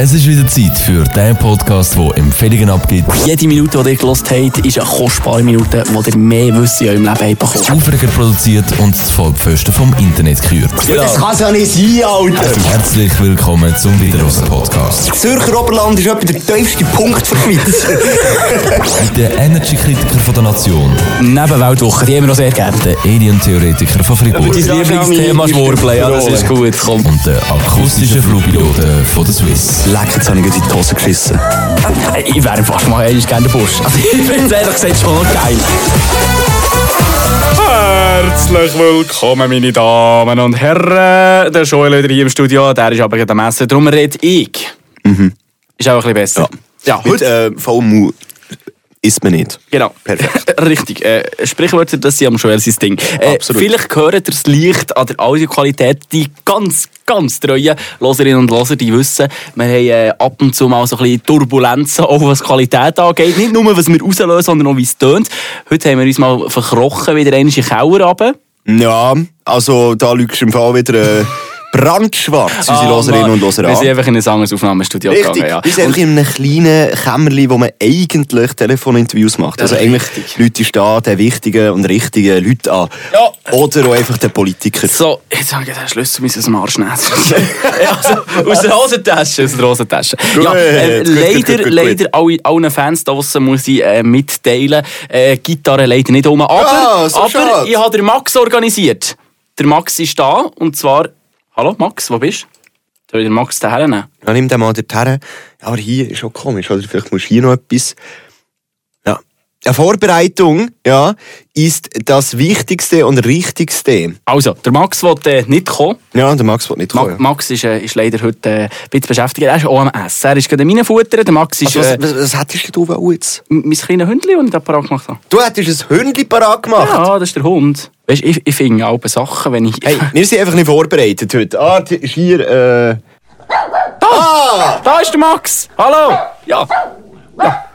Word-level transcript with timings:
Es 0.00 0.12
ist 0.12 0.28
wieder 0.28 0.46
Zeit 0.46 0.78
für 0.78 1.02
den 1.02 1.36
Podcast, 1.38 1.96
der 1.96 2.18
Empfehlungen 2.18 2.70
abgibt, 2.70 3.12
Jede 3.26 3.48
Minute, 3.48 3.82
die 3.82 3.90
ihr 3.90 3.96
gelost 3.96 4.30
habt, 4.30 4.64
ist 4.64 4.78
eine 4.78 4.88
kostbare 4.88 5.42
Minute, 5.42 5.82
wo 5.92 6.00
ihr 6.00 6.16
mehr 6.16 6.54
Wissen 6.54 6.84
in 6.84 6.90
eurem 6.90 7.02
Leben 7.02 7.30
habt 7.30 7.38
bekommen. 7.40 7.80
Aufreger 7.82 8.06
produziert 8.06 8.78
und 8.78 8.94
das 8.94 9.10
Vollpfosten 9.10 9.74
vom 9.74 9.92
Internet 9.98 10.40
gekürt. 10.40 10.70
Das 10.86 11.16
kann's 11.16 11.40
ja 11.40 11.50
nicht 11.50 11.72
sein, 11.72 12.04
Alter! 12.04 12.70
Herzlich 12.70 13.20
willkommen 13.20 13.76
zum 13.76 14.00
Wiederhosen 14.00 14.44
Podcast. 14.44 15.12
Zürcher 15.16 15.58
Oberland 15.58 15.98
ist 15.98 16.06
etwa 16.06 16.20
der 16.20 16.46
tiefste 16.46 16.84
Punkt 16.84 17.26
für 17.26 17.34
die 17.34 17.54
Schweiz. 17.56 17.86
Mit 19.02 19.16
den 19.16 19.32
Energy-Kritiker 19.36 20.32
der 20.32 20.42
Nation, 20.44 20.92
Neben 21.20 21.60
Weltwoche, 21.60 22.06
die 22.06 22.16
haben 22.16 22.22
wir 22.22 22.28
noch 22.28 22.36
sehr 22.36 22.52
gerne. 22.52 22.78
den 22.84 22.96
Alien-Theoretiker 22.98 24.04
von 24.04 24.16
Fribourg 24.16 24.52
Dein 24.52 24.78
Lieblingsthema 24.78 25.44
ist 25.46 25.56
Warplay, 25.56 25.98
ja, 25.98 26.08
das 26.08 26.28
ist 26.28 26.46
gut, 26.46 26.76
komm. 26.78 27.04
und 27.04 27.26
den 27.26 27.36
akustischen 27.36 28.22
Flugpiloten 28.22 29.04
von 29.04 29.24
der 29.24 29.34
Swiss. 29.34 29.87
Leck, 29.88 30.14
jetzt 30.14 30.28
habe 30.28 30.38
ich 30.40 30.46
in 30.46 30.52
die 30.52 30.72
Hose 30.74 30.94
geschissen. 30.94 31.40
Ich 32.26 32.44
wäre 32.44 32.62
fast 32.62 32.88
mal 32.88 33.04
ehrlich 33.06 33.26
gerne 33.26 33.48
der 33.48 33.58
Busch. 33.58 33.80
Also 33.82 33.98
ich 33.98 34.04
finde 34.22 34.44
es 34.44 34.52
ehrlich 34.52 34.74
gesagt 34.74 34.96
schon 34.96 35.22
geil. 35.32 35.56
Herzlich 37.56 38.78
willkommen, 38.78 39.48
meine 39.48 39.72
Damen 39.72 40.38
und 40.40 40.54
Herren. 40.54 41.52
Der 41.52 41.62
Joel 41.62 42.02
wieder 42.02 42.12
hier 42.12 42.24
im 42.24 42.28
Studio, 42.28 42.74
der 42.74 42.92
ist 42.92 43.00
aber 43.00 43.16
gerade 43.16 43.30
am 43.32 43.38
Essen, 43.40 43.66
darum 43.66 43.88
rede 43.88 44.18
ich. 44.20 44.70
Ist 45.78 45.88
auch 45.88 45.94
ein 45.94 45.98
bisschen 46.00 46.14
besser. 46.14 46.48
Ja, 46.84 47.00
Mit 47.04 47.22
äh, 47.22 47.50
VMU 47.56 48.12
isst 49.02 49.22
man 49.22 49.32
nicht. 49.32 49.58
Genau. 49.70 49.94
Perfekt. 50.04 50.60
Richtig. 50.60 51.04
Äh, 51.04 51.24
Sprichwörter, 51.44 51.96
das 51.96 52.18
sind 52.18 52.28
am 52.28 52.38
sein 52.38 52.74
Ding. 52.80 52.98
Äh, 53.20 53.34
Absolut. 53.34 53.62
vielleicht 53.62 53.94
hört 53.94 54.14
ihr 54.14 54.20
das 54.20 54.46
Licht 54.46 54.96
an 54.96 55.06
der 55.06 55.20
Audioqualität. 55.20 56.00
Die 56.12 56.28
ganz, 56.44 56.88
ganz 57.06 57.40
treuen 57.40 57.76
Loserinnen 58.00 58.40
und 58.40 58.50
Loser, 58.50 58.76
die 58.76 58.92
wissen, 58.92 59.28
wir 59.54 59.64
haben 59.64 59.72
äh, 59.72 60.12
ab 60.18 60.40
und 60.40 60.54
zu 60.54 60.68
mal 60.68 60.86
so 60.86 60.96
ein 60.96 61.02
bisschen 61.02 61.22
Turbulenzen, 61.22 62.04
auch 62.04 62.20
was 62.22 62.40
die 62.40 62.44
Qualität 62.44 62.98
angeht. 62.98 63.36
Nicht 63.36 63.52
nur, 63.52 63.76
was 63.76 63.88
wir 63.88 64.00
rauslösen, 64.00 64.42
sondern 64.42 64.68
auch, 64.68 64.76
wie 64.76 64.82
es 64.82 64.96
tönt. 64.96 65.28
Heute 65.70 65.90
haben 65.90 65.98
wir 65.98 66.06
uns 66.06 66.18
mal 66.18 66.48
verkrochen, 66.50 67.16
wieder 67.16 67.36
in 67.36 67.48
den 67.48 67.64
Keller 67.64 68.02
runter. 68.02 68.34
Ja, 68.66 69.14
also 69.44 69.94
da 69.94 70.12
lügst 70.12 70.40
du 70.40 70.46
im 70.46 70.52
Fall 70.52 70.74
wieder 70.74 71.20
äh, 71.20 71.24
brandschwarz, 71.72 72.52
unsere 72.60 72.78
Ah, 72.78 72.88
Loserinnen 72.88 73.30
und 73.30 73.40
Loser 73.40 73.62
Wir 73.64 73.76
sind 73.76 73.88
einfach 73.88 74.06
in 74.06 74.16
ein 74.16 74.26
anderes 74.26 74.52
Aufnahmestudio 74.52 75.10
Richtig, 75.10 75.32
gegangen. 75.34 75.48
Ja. 75.50 75.64
wir 75.64 75.72
sind 75.72 75.84
einfach 75.86 75.98
in 75.98 76.18
einem 76.18 76.24
kleinen 76.26 76.94
Kämmerli, 76.94 77.50
wo 77.50 77.58
man 77.58 77.70
eigentlich 77.82 78.52
Telefoninterviews 78.54 79.38
macht. 79.38 79.60
Also 79.60 79.76
eigentlich 79.76 80.02
Richtig. 80.16 80.38
Leute 80.38 80.64
stehen 80.64 81.02
den 81.02 81.18
wichtigen 81.18 81.70
und 81.70 81.84
richtigen 81.84 82.44
Leuten 82.44 82.70
an. 82.70 82.88
Ja. 83.12 83.52
Oder 83.52 83.86
auch 83.88 83.94
einfach 83.94 84.18
den 84.18 84.30
Politiker. 84.30 84.88
So, 84.88 85.20
jetzt 85.30 85.54
habe 85.54 85.64
ich 85.64 85.76
den 85.76 85.88
Schlüssel 85.88 86.22
nehmen. 86.22 86.38
ja, 87.82 87.96
also, 87.96 88.50
aus 88.50 88.60
der 88.62 88.76
Hosentasche, 88.76 89.44
aus 89.44 89.56
der 89.56 89.66
Hosentasche. 89.66 90.16
Ja, 90.42 90.54
äh, 90.54 90.98
Gut, 90.98 91.06
gut, 91.06 91.14
leider, 91.14 91.34
gut, 91.34 91.46
gut, 91.46 91.64
gut. 91.64 91.72
leider 91.72 92.06
alle, 92.12 92.36
allen 92.44 92.70
Fans 92.70 93.04
draussen 93.04 93.44
muss 93.44 93.68
ich 93.68 93.84
äh, 93.84 94.02
mitteilen, 94.02 94.84
äh, 95.08 95.36
Gitarre 95.36 95.86
leider 95.86 96.12
nicht 96.12 96.26
um. 96.26 96.40
Aber, 96.42 96.54
Ah, 96.68 97.08
so 97.08 97.18
aber 97.20 97.30
schade. 97.30 97.68
ich 97.70 97.76
habe 97.76 97.96
den 97.96 98.04
Max 98.06 98.36
organisiert. 98.36 99.16
Der 99.58 99.66
Max 99.66 99.98
ist 99.98 100.18
da 100.18 100.46
und 100.56 100.76
zwar... 100.76 101.08
Hallo 101.58 101.74
Max, 101.76 102.08
wo 102.08 102.20
bist 102.20 102.44
du? 102.44 102.46
Soll 103.10 103.22
ich 103.22 103.26
den 103.26 103.32
Max 103.32 103.58
daher 103.58 103.88
nehmen? 103.88 104.04
Dann 104.20 104.34
nimm 104.36 104.46
den 104.46 104.60
mal 104.60 104.72
dorthin. 104.72 105.18
Ja, 105.60 105.66
aber 105.66 105.76
hier 105.76 106.08
ist 106.08 106.22
auch 106.22 106.32
komisch, 106.32 106.70
oder? 106.70 106.80
Vielleicht 106.86 107.10
musst 107.10 107.24
du 107.24 107.30
hier 107.30 107.42
noch 107.42 107.54
etwas. 107.54 107.96
Ja. 109.68 109.74
Eine 109.74 109.74
Vorbereitung, 109.74 110.70
ja, 110.86 111.14
ist 111.52 111.90
das 112.06 112.38
Wichtigste 112.38 113.06
und 113.06 113.18
Richtigste. 113.26 114.14
Also, 114.24 114.54
der 114.54 114.72
Max 114.72 115.02
will 115.02 115.14
äh, 115.26 115.44
nicht 115.46 115.66
kommen. 115.66 115.98
Ja, 116.14 116.34
der 116.34 116.46
Max 116.46 116.70
will 116.70 116.78
nicht 116.78 116.94
Ma 116.94 117.02
kommen. 117.02 117.16
Max 117.18 117.50
ist, 117.50 117.64
äh, 117.64 117.78
ist 117.80 117.94
leider 117.94 118.22
heute 118.22 118.48
äh, 118.48 118.62
ein 118.62 118.68
bisschen 118.90 119.08
beschäftigt. 119.08 119.46
Er 119.46 119.56
ist 119.56 119.66
auch 119.66 119.80
am 119.80 119.88
Essen. 119.88 120.26
Er 120.28 120.36
ist 120.38 120.48
gerade 120.48 120.62
in 120.62 120.68
meinen 120.68 120.84
Futter. 120.86 121.22
Der 121.22 121.32
Max 121.34 121.60
ist 121.60 121.76
Also, 121.76 121.80
äh, 121.80 121.98
was, 122.00 122.14
was, 122.14 122.22
was 122.32 122.40
hättest 122.40 122.74
du 122.74 122.88
wollen 122.88 123.12
jetzt? 123.12 123.44
mein 123.48 123.70
kleines 123.72 124.08
Hündchen, 124.08 124.36
das 124.36 124.44
ich 124.46 124.50
da 124.50 124.60
parat 124.60 124.88
gemacht 124.88 125.06
habe. 125.08 125.18
Du 125.28 125.40
hättest 125.40 125.90
ein 125.90 125.98
Hündchen 125.98 126.28
parat 126.28 126.62
gemacht. 126.62 126.88
Ja, 126.90 127.18
das 127.18 127.28
ist 127.28 127.36
der 127.36 127.42
Hund. 127.42 127.90
Weißt, 128.06 128.22
ich, 128.22 128.40
ich 128.42 128.54
finde 128.54 128.86
auch 128.86 129.00
Sachen, 129.04 129.52
wenn 129.52 129.66
ich. 129.66 129.76
Hey, 129.84 129.98
wir 130.14 130.24
sind 130.24 130.40
einfach 130.40 130.54
nicht 130.54 130.66
vorbereitet 130.66 131.34
heute. 131.34 131.60
Ah, 131.60 131.78
ist 131.80 132.14
hier, 132.14 132.40
äh... 132.40 132.96
da! 134.00 134.80
Da 134.82 135.00
ist 135.00 135.10
der 135.10 135.20
Max! 135.20 135.68
Hallo! 135.76 136.16
Ja, 136.46 136.66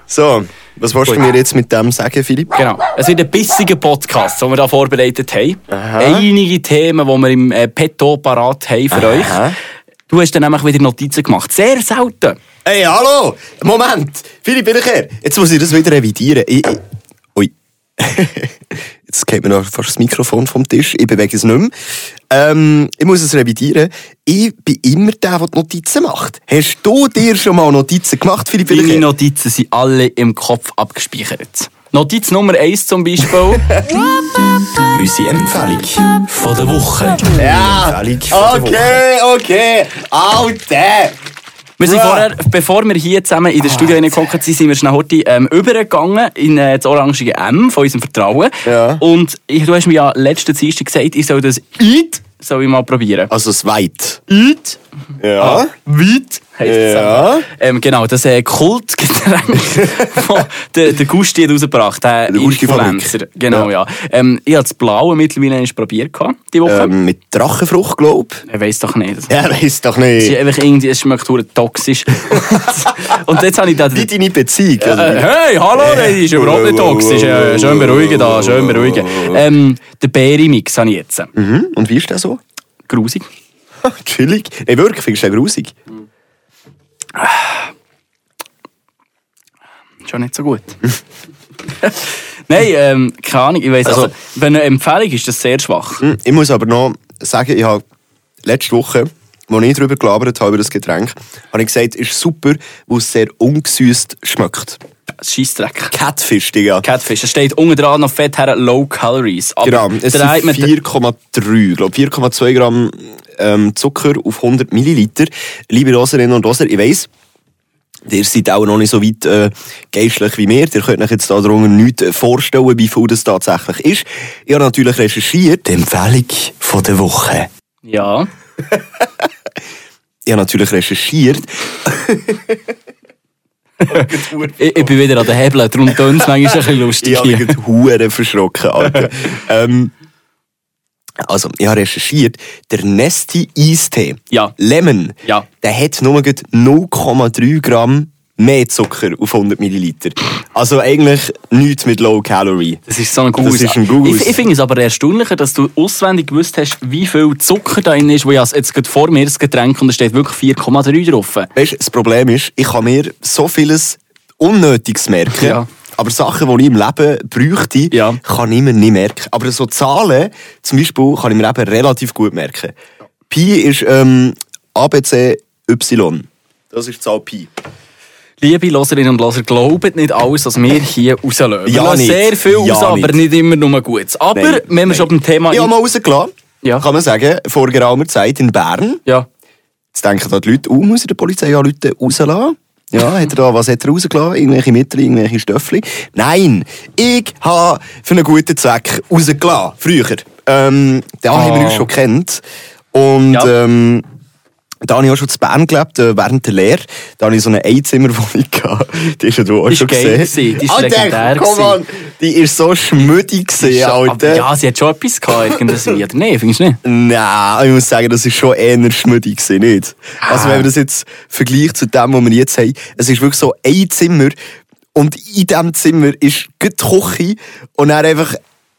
So, 0.07 0.44
was 0.78 0.94
willst 0.95 1.16
du 1.16 1.19
mir 1.19 1.34
jetzt 1.35 1.56
mit 1.56 1.72
dem 1.72 1.91
sagen, 1.91 2.23
Philipp? 2.23 2.56
genau. 2.56 2.78
Es 2.97 3.07
wird 3.07 3.19
ein 3.19 3.29
bissiger 3.29 3.75
Podcast, 3.75 4.41
den 4.41 4.50
wir 4.50 4.56
da 4.57 4.67
vorbereitet 4.67 5.34
haben. 5.34 5.59
Einige 5.67 6.61
Themen, 6.61 7.07
die 7.07 7.17
wir 7.22 7.29
im 7.29 7.51
äh, 7.51 7.67
Petto 7.67 8.17
parat 8.17 8.69
haben 8.69 8.89
für 8.89 9.07
euch. 9.07 9.25
Du 10.07 10.22
hast 10.22 10.31
dann 10.35 10.44
nämlich 10.44 10.63
wieder 10.63 10.81
Notizen 10.81 11.23
gemacht. 11.23 11.51
Sehr 11.51 11.81
selten. 11.81 12.38
Hey, 12.66 12.84
hallo! 12.84 13.35
Moment! 13.63 14.22
Philipp, 14.41 14.66
bin 14.66 14.78
ich 14.78 14.85
her? 14.85 15.07
Jetzt 15.22 15.38
muss 15.38 15.51
ich 15.51 15.59
das 15.59 15.73
wieder 15.73 15.91
revidieren. 15.91 16.44
Ich. 16.47 16.63
Jetzt 19.05 19.27
geht 19.27 19.43
mir 19.43 19.49
noch 19.49 19.65
fast 19.65 19.89
das 19.89 19.99
Mikrofon 19.99 20.47
vom 20.47 20.67
Tisch. 20.67 20.95
Ich 20.97 21.05
bewege 21.05 21.35
es 21.37 21.43
nicht 21.43 21.57
mehr. 21.57 21.69
Ähm, 22.31 22.89
ich 22.97 23.05
muss 23.05 23.21
es 23.21 23.35
revidieren. 23.35 23.89
Ich 24.25 24.53
bin 24.65 24.79
immer 24.81 25.11
der, 25.11 25.37
der 25.37 25.47
die 25.47 25.57
Notizen 25.57 26.03
macht. 26.03 26.41
Hast 26.47 26.77
du 26.81 27.07
dir 27.07 27.35
schon 27.35 27.55
mal 27.55 27.71
Notizen 27.71 28.19
gemacht, 28.19 28.49
Philipp 28.49 28.69
Williger? 28.69 28.99
Notizen 28.99 29.51
sind 29.51 29.67
alle 29.71 30.07
im 30.07 30.33
Kopf 30.33 30.71
abgespeichert. 30.75 31.69
Notiz 31.91 32.31
Nummer 32.31 32.57
1 32.57 32.87
zum 32.87 33.03
Beispiel. 33.03 33.29
Unsere 34.99 35.29
Empfehlung 35.29 36.27
von 36.27 36.55
der 36.55 36.67
Woche. 36.67 37.15
Ja! 37.37 38.01
Okay, 38.01 39.19
okay! 39.35 39.85
Alter! 40.09 41.11
Wir 41.78 41.88
sind 41.88 42.01
vorher, 42.01 42.35
bevor 42.50 42.84
wir 42.85 42.95
hier 42.95 43.23
zusammen 43.23 43.51
in 43.51 43.61
das 43.61 43.73
Studio 43.73 43.95
reingekommen 43.95 44.29
sind, 44.29 44.44
sind 44.44 44.67
wir 44.67 44.75
schnell 44.75 44.91
heute 44.91 45.16
ähm, 45.25 45.47
übergegangen 45.51 46.29
in 46.35 46.57
äh, 46.57 46.78
das 46.78 46.85
orangige 46.85 47.35
M 47.35 47.72
von 47.72 47.84
unserem 47.84 48.01
Vertrauen. 48.01 48.50
Ja. 48.66 48.97
Und 49.00 49.35
ich, 49.47 49.66
du 49.66 49.73
hast 49.73 49.88
mir 49.88 49.94
ja 49.94 50.11
letzte 50.16 50.53
Dienstag 50.53 50.85
gesagt, 50.85 51.16
ich 51.16 51.25
soll 51.25 51.41
das 51.41 51.61
«Eat» 51.79 52.22
soll 52.39 52.63
ich 52.63 52.69
mal 52.69 52.84
probieren. 52.84 53.29
Also 53.31 53.50
das 53.50 53.66
Weit. 53.66 54.22
«Eat» 54.29 54.78
Ja. 55.21 55.65
«Weit» 55.85 56.41
heisst 56.59 56.71
es 56.71 56.93
Ja. 56.93 57.39
ähm, 57.59 57.81
Genau, 57.81 58.05
das 58.07 58.25
äh, 58.25 58.41
Kultgetränk, 58.43 59.45
das 60.15 60.45
der, 60.75 60.93
der 60.93 61.05
Gusti 61.05 61.43
hat 61.43 61.51
rausgebracht 61.51 62.05
hat. 62.05 62.29
Der. 62.29 62.35
Influencer. 62.35 63.27
Genau, 63.35 63.69
ja. 63.69 63.85
Ähm, 64.11 64.39
ich 64.45 64.53
habe 64.55 64.63
das 64.63 64.73
Blaue 64.73 65.15
mittlerweile 65.15 65.63
probiert 65.73 66.11
die 66.53 66.61
Woche. 66.61 66.83
Ähm, 66.83 67.05
mit 67.05 67.21
Drachenfrucht, 67.31 67.97
glaub 67.97 68.35
Er 68.51 68.61
weiss 68.61 68.79
doch 68.79 68.95
nicht. 68.95 69.17
Das 69.17 69.27
Ja, 69.29 69.49
weiss 69.49 69.81
doch 69.81 69.97
ist 69.97 70.03
nicht. 70.03 70.37
einfach 70.37 70.57
irgendwie, 70.63 70.89
es 70.89 70.99
schmeckt 70.99 71.27
toxisch. 71.53 72.05
und 73.25 73.41
jetzt 73.41 73.57
habe 73.57 73.71
ich 73.71 73.77
da... 73.77 73.93
Wie 73.93 74.05
deine 74.05 74.29
Beziehung. 74.29 74.79
Äh, 74.81 74.91
oder? 74.93 75.21
hey, 75.21 75.55
hallo, 75.55 75.81
das 75.95 76.09
ist 76.11 76.33
überhaupt 76.33 76.63
nicht 76.63 76.77
toxisch. 76.77 77.23
Äh, 77.23 77.57
schön 77.59 77.79
beruhigen 77.79 78.19
da, 78.19 78.41
schön 78.43 78.67
beruhigen. 78.67 79.05
Ähm, 79.35 79.75
der 80.01 80.07
Beere-Mix 80.07 80.77
habe 80.77 80.89
ich 80.91 80.97
jetzt. 80.97 81.21
Mhm. 81.33 81.67
Und 81.75 81.89
wie 81.89 81.97
ist 81.97 82.09
der 82.09 82.19
so? 82.19 82.39
Grusig. 82.87 83.23
Chillig. 84.05 84.49
Nein, 84.67 84.77
wirklich, 84.77 85.01
findest 85.03 85.23
du 85.23 85.29
den 85.29 85.39
grusig? 85.39 85.73
Schon 90.05 90.21
nicht 90.21 90.35
so 90.35 90.44
gut. 90.44 90.61
Nein, 92.47 92.67
ähm, 92.75 93.13
keine 93.22 93.43
Ahnung, 93.43 93.61
ich 93.63 93.72
weiss, 93.72 93.88
also, 93.88 94.03
Also- 94.03 94.16
wenn 94.35 94.55
eine 94.55 94.63
Empfehlung 94.63 95.09
ist, 95.11 95.27
das 95.27 95.41
sehr 95.41 95.59
schwach. 95.59 96.01
Hm, 96.01 96.17
Ich 96.23 96.31
muss 96.33 96.51
aber 96.51 96.66
noch 96.66 96.93
sagen, 97.22 97.57
ich 97.57 97.63
habe 97.63 97.83
letzte 98.43 98.72
Woche, 98.73 99.05
als 99.49 99.63
ich 99.66 99.73
darüber 99.75 99.95
gelabert 99.95 100.39
habe, 100.41 100.49
über 100.49 100.57
das 100.57 100.69
Getränk, 100.69 101.13
habe 101.51 101.61
ich 101.63 101.67
gesagt, 101.67 101.95
es 101.95 102.09
ist 102.09 102.19
super, 102.19 102.53
weil 102.88 102.97
es 102.97 103.11
sehr 103.11 103.27
ungesüßt 103.38 104.17
schmeckt. 104.23 104.77
Scheissdreck. 105.23 105.91
Catfish, 105.91 106.51
Digga. 106.51 106.81
Catfish. 106.81 107.23
Es 107.23 107.29
steht 107.29 107.53
unten 107.53 107.75
dran 107.75 108.01
noch 108.01 108.11
fett 108.11 108.38
her, 108.38 108.56
Low 108.56 108.85
Calories. 108.85 109.53
Aber 109.56 109.66
Genau, 109.66 109.89
es 110.01 110.13
sind 110.13 110.22
dreht 110.23 110.44
man- 110.44 110.56
4,3, 110.56 111.72
ich 111.72 111.78
glaube 111.78 111.95
4,2 111.95 112.53
Gramm 112.53 112.91
ähm, 113.39 113.75
Zucker 113.75 114.13
auf 114.23 114.44
100 114.44 114.72
Milliliter. 114.73 115.25
Liebe 115.69 115.94
Roserinnen 115.95 116.34
und 116.35 116.46
Roser, 116.46 116.66
ich 116.66 116.78
weiss, 116.78 117.09
ihr 118.09 118.23
seid 118.25 118.49
auch 118.49 118.66
noch 118.66 118.78
nicht 118.78 118.90
so 118.90 119.02
weit 119.02 119.25
äh, 119.25 119.49
geistlich 119.91 120.37
wie 120.37 120.47
wir. 120.49 120.67
Ihr 120.73 120.81
könnt 120.81 121.02
euch 121.02 121.11
jetzt 121.11 121.29
darunter 121.29 121.67
nicht 121.67 122.02
äh, 122.02 122.11
vorstellen, 122.14 122.78
wie 122.78 122.87
viel 122.87 123.08
das 123.08 123.23
tatsächlich 123.23 123.79
ist. 123.85 124.05
Ich 124.46 124.53
habe 124.53 124.64
natürlich 124.66 124.97
recherchiert. 124.97 125.67
Die 125.67 125.73
Empfehlung 125.73 126.25
von 126.59 126.84
der 126.84 126.99
Woche. 126.99 127.49
Ja. 127.81 128.28
Ich 130.25 130.31
habe 130.31 130.41
natürlich 130.41 130.72
recherchiert. 130.72 131.40
Ich, 134.58 134.78
ich 134.78 134.85
bin 134.85 135.00
wieder 135.00 135.20
an 135.20 135.26
den 135.26 135.35
Hebeln, 135.35 135.70
darum 135.70 135.96
tönt 135.96 136.22
es 136.22 136.28
manchmal 136.28 136.35
ein 136.38 136.58
bisschen 136.58 136.80
lustig. 136.85 137.12
Ich 137.14 137.18
habe 137.18 137.28
mich 137.28 137.38
hier. 137.38 137.46
gerade 137.47 137.68
hure 137.68 138.09
verschrocken, 138.09 138.70
Alter. 138.70 139.09
ähm, 139.50 139.91
also, 141.28 141.50
ich 141.59 141.68
habe 141.68 141.82
recherchiert, 141.82 142.38
der 142.72 142.84
Nesti 142.85 143.47
Eistee, 143.58 144.16
Ja. 144.32 144.53
Lemon, 144.58 145.14
Ja. 145.28 145.46
der 145.62 145.78
hat 145.80 146.02
nur 146.02 146.22
gerade 146.24 146.41
0,3 146.52 147.62
Gramm 147.62 148.12
mehr 148.35 148.68
Zucker 148.68 149.12
auf 149.20 149.34
100 149.35 149.59
Milliliter. 149.59 150.09
Also 150.53 150.80
eigentlich 150.80 151.32
nichts 151.52 151.85
mit 151.85 152.00
Low 152.00 152.22
Calorie. 152.22 152.80
Das 152.85 152.97
ist 153.00 153.14
so 153.14 153.22
ein 153.22 153.32
Gugus. 153.32 153.62
ist 153.62 153.76
ein 153.78 153.88
Gugus. 153.88 154.22
Ich, 154.22 154.28
ich 154.30 154.35
finde 154.35 154.53
es 154.53 154.59
aber 154.59 154.78
erstaunlicher, 154.82 155.35
dass 155.35 155.53
du 155.53 155.70
auswendig 155.76 156.28
gewusst 156.28 156.58
hast, 156.58 156.78
wie 156.82 157.06
viel 157.06 157.38
Zucker 157.38 157.82
da 157.82 157.91
drin 157.91 158.09
ist, 158.09 158.26
wo 158.26 158.32
ich 158.32 158.40
also 158.40 158.56
jetzt 158.56 158.74
gerade 158.74 158.90
vor 158.90 159.09
mir 159.12 159.24
das 159.26 159.38
Getränk 159.38 159.80
und 159.82 159.88
da 159.88 159.94
steht 159.94 160.14
wirklich 160.14 160.56
4,3 160.58 161.12
drauf. 161.12 161.35
Weißt 161.56 161.76
das 161.78 161.90
Problem 161.90 162.30
ist, 162.30 162.52
ich 162.56 162.68
kann 162.68 162.84
mir 162.85 163.14
so 163.22 163.47
vieles 163.47 163.97
Unnötiges 164.38 165.09
merken. 165.09 165.46
Ja. 165.46 165.68
Aber 165.96 166.09
Sachen, 166.09 166.47
die 166.58 166.64
ich 166.64 166.72
im 166.72 166.76
Leben 166.76 167.20
bräuchte, 167.30 167.96
Ja. 167.96 168.16
kann 168.24 168.52
ich 168.52 168.62
mir 168.62 168.74
nicht 168.74 168.91
merken. 168.91 169.28
Aber 169.30 169.52
so 169.52 169.68
Zahlen, 169.68 170.32
zum 170.64 170.80
Beispiel, 170.80 171.16
kann 171.16 171.32
ich 171.32 171.38
mir 171.38 171.47
eben 171.47 171.68
relativ 171.70 172.14
gut 172.16 172.34
merken. 172.34 172.72
Pi 173.30 173.62
ist 173.62 173.85
ähm, 173.88 174.34
ABC 174.74 175.38
Y. 175.70 176.28
Das 176.70 176.88
ist 176.88 176.96
die 176.96 177.00
Zahl 177.00 177.20
Pi. 177.20 177.47
Liebe 178.41 178.68
Loserinnen 178.70 179.09
und 179.12 179.20
Loser, 179.22 179.44
glaubt 179.44 179.96
nicht 179.96 180.12
alles, 180.12 180.46
was 180.46 180.62
wir 180.62 180.74
hier 180.82 181.16
rauslösen. 181.20 181.66
Wir 181.66 181.74
Ja, 181.74 181.84
lassen 181.84 181.97
nicht. 182.00 182.12
sehr 182.12 182.35
viel 182.35 182.58
Ja, 182.66 182.74
raus, 182.74 182.84
aber 182.84 182.97
nicht. 182.97 183.14
nicht 183.16 183.34
immer 183.34 183.56
nur 183.56 183.82
Gutes. 183.82 184.20
Aber 184.20 184.41
Nein, 184.41 184.59
wenn 184.68 184.76
wir 184.78 184.85
nein. 184.88 184.96
schon 184.96 185.08
beim 185.08 185.24
Thema... 185.24 185.53
Ich 185.53 185.59
habe 185.59 185.70
mal 185.70 185.78
rausgelassen, 185.80 186.32
Ja. 186.62 186.80
kann 186.80 186.94
man 186.94 187.02
sagen, 187.02 187.38
vor 187.47 187.68
geraumer 187.70 188.06
Zeit 188.08 188.40
in 188.40 188.52
Bern. 188.52 189.00
ja. 189.06 189.28
Jetzt 189.96 190.03
denken 190.06 190.28
da 190.32 190.40
die 190.40 190.50
Leute, 190.50 190.72
oh, 190.72 190.82
muss 190.82 191.02
ich 191.02 191.08
der 191.08 191.14
Polizei 191.14 191.52
ja 191.52 191.62
Leute 191.62 191.91
rauslassen? 192.02 192.58
Ja, 192.91 193.12
hat 193.20 193.32
er 193.32 193.35
da, 193.35 193.53
was 193.53 193.68
hat 193.68 193.84
er 193.85 193.91
rausgelassen? 193.91 194.35
Irgendwelche 194.38 194.72
Mittel, 194.72 195.02
irgendwelche 195.02 195.40
Stöffli? 195.40 195.82
Nein, 196.16 196.66
ich 196.96 197.32
habe 197.41 197.80
für 198.02 198.16
einen 198.16 198.24
guten 198.24 198.58
Zweck 198.58 199.02
rausgelassen. 199.12 199.74
Früher. 199.78 200.06
Ähm, 200.47 201.03
da 201.22 201.38
haben 201.38 201.59
wir 201.59 201.66
uns 201.68 201.76
schon 201.76 201.85
kennt. 201.88 202.41
Und 202.91 203.34
Ja. 203.34 203.66
ähm, 203.66 204.02
da 204.85 204.96
habe 204.96 205.06
ich 205.06 205.12
auch 205.12 205.18
schon 205.18 205.30
zu 205.30 205.40
Bern 205.40 205.66
gelebt, 205.68 206.00
äh, 206.00 206.16
während 206.16 206.46
der 206.46 206.53
Lehre. 206.53 206.82
Da 207.18 207.28
hatte 207.28 207.35
ich 207.35 207.41
so 207.41 207.50
eine 207.50 207.64
Einzimmerwohnung. 207.64 208.46
gehabt. 208.52 208.88
Die 209.22 209.28
ja 209.28 209.44
du 209.44 209.62
auch 209.62 209.70
Die 209.70 209.76
schon 209.76 209.88
gesehen. 209.88 210.14
gewesen, 210.14 210.58
die 210.59 210.66
ist 210.66 210.72
Alter, 210.72 210.90
legendär 210.90 211.35
komm 211.38 211.64
an, 211.64 211.85
die 212.22 212.35
ist 212.35 212.58
so 212.58 212.76
schmüdig 212.76 213.47
gewesen, 213.47 213.84
Alter. 213.84 214.35
ja, 214.35 214.56
sie 214.56 214.68
hat 214.68 214.78
schon 214.78 214.91
etwas 214.91 215.22
gehabt, 215.22 215.52
irgendwas? 215.52 215.85
Nein, 216.14 216.40
findest 216.40 216.59
du 216.59 216.64
nicht? 216.66 216.78
Nein, 216.84 217.68
ich 217.68 217.74
muss 217.74 217.90
sagen, 217.90 218.09
das 218.09 218.26
ist 218.26 218.35
schon 218.35 218.56
eher 218.56 218.91
schmüdig 218.91 219.38
gewesen, 219.38 219.59
nicht? 219.59 219.96
Also 220.22 220.46
wenn 220.46 220.58
man 220.58 220.64
das 220.64 220.76
jetzt 220.76 221.06
vergleicht 221.28 221.78
zu 221.78 221.88
dem, 221.88 222.14
was 222.14 222.24
wir 222.24 222.32
jetzt 222.32 222.58
haben, 222.58 222.74
es 222.97 223.09
ist 223.09 223.22
wirklich 223.22 223.40
so 223.40 223.53
ein 223.66 223.90
Zimmer 223.90 224.30
und 224.94 225.16
in 225.16 225.47
diesem 225.47 225.74
Zimmer 225.74 226.12
ist 226.20 226.47
die 226.62 226.70
Küche 226.70 227.35
und 227.76 227.90
dann 227.90 228.06
einfach 228.06 228.35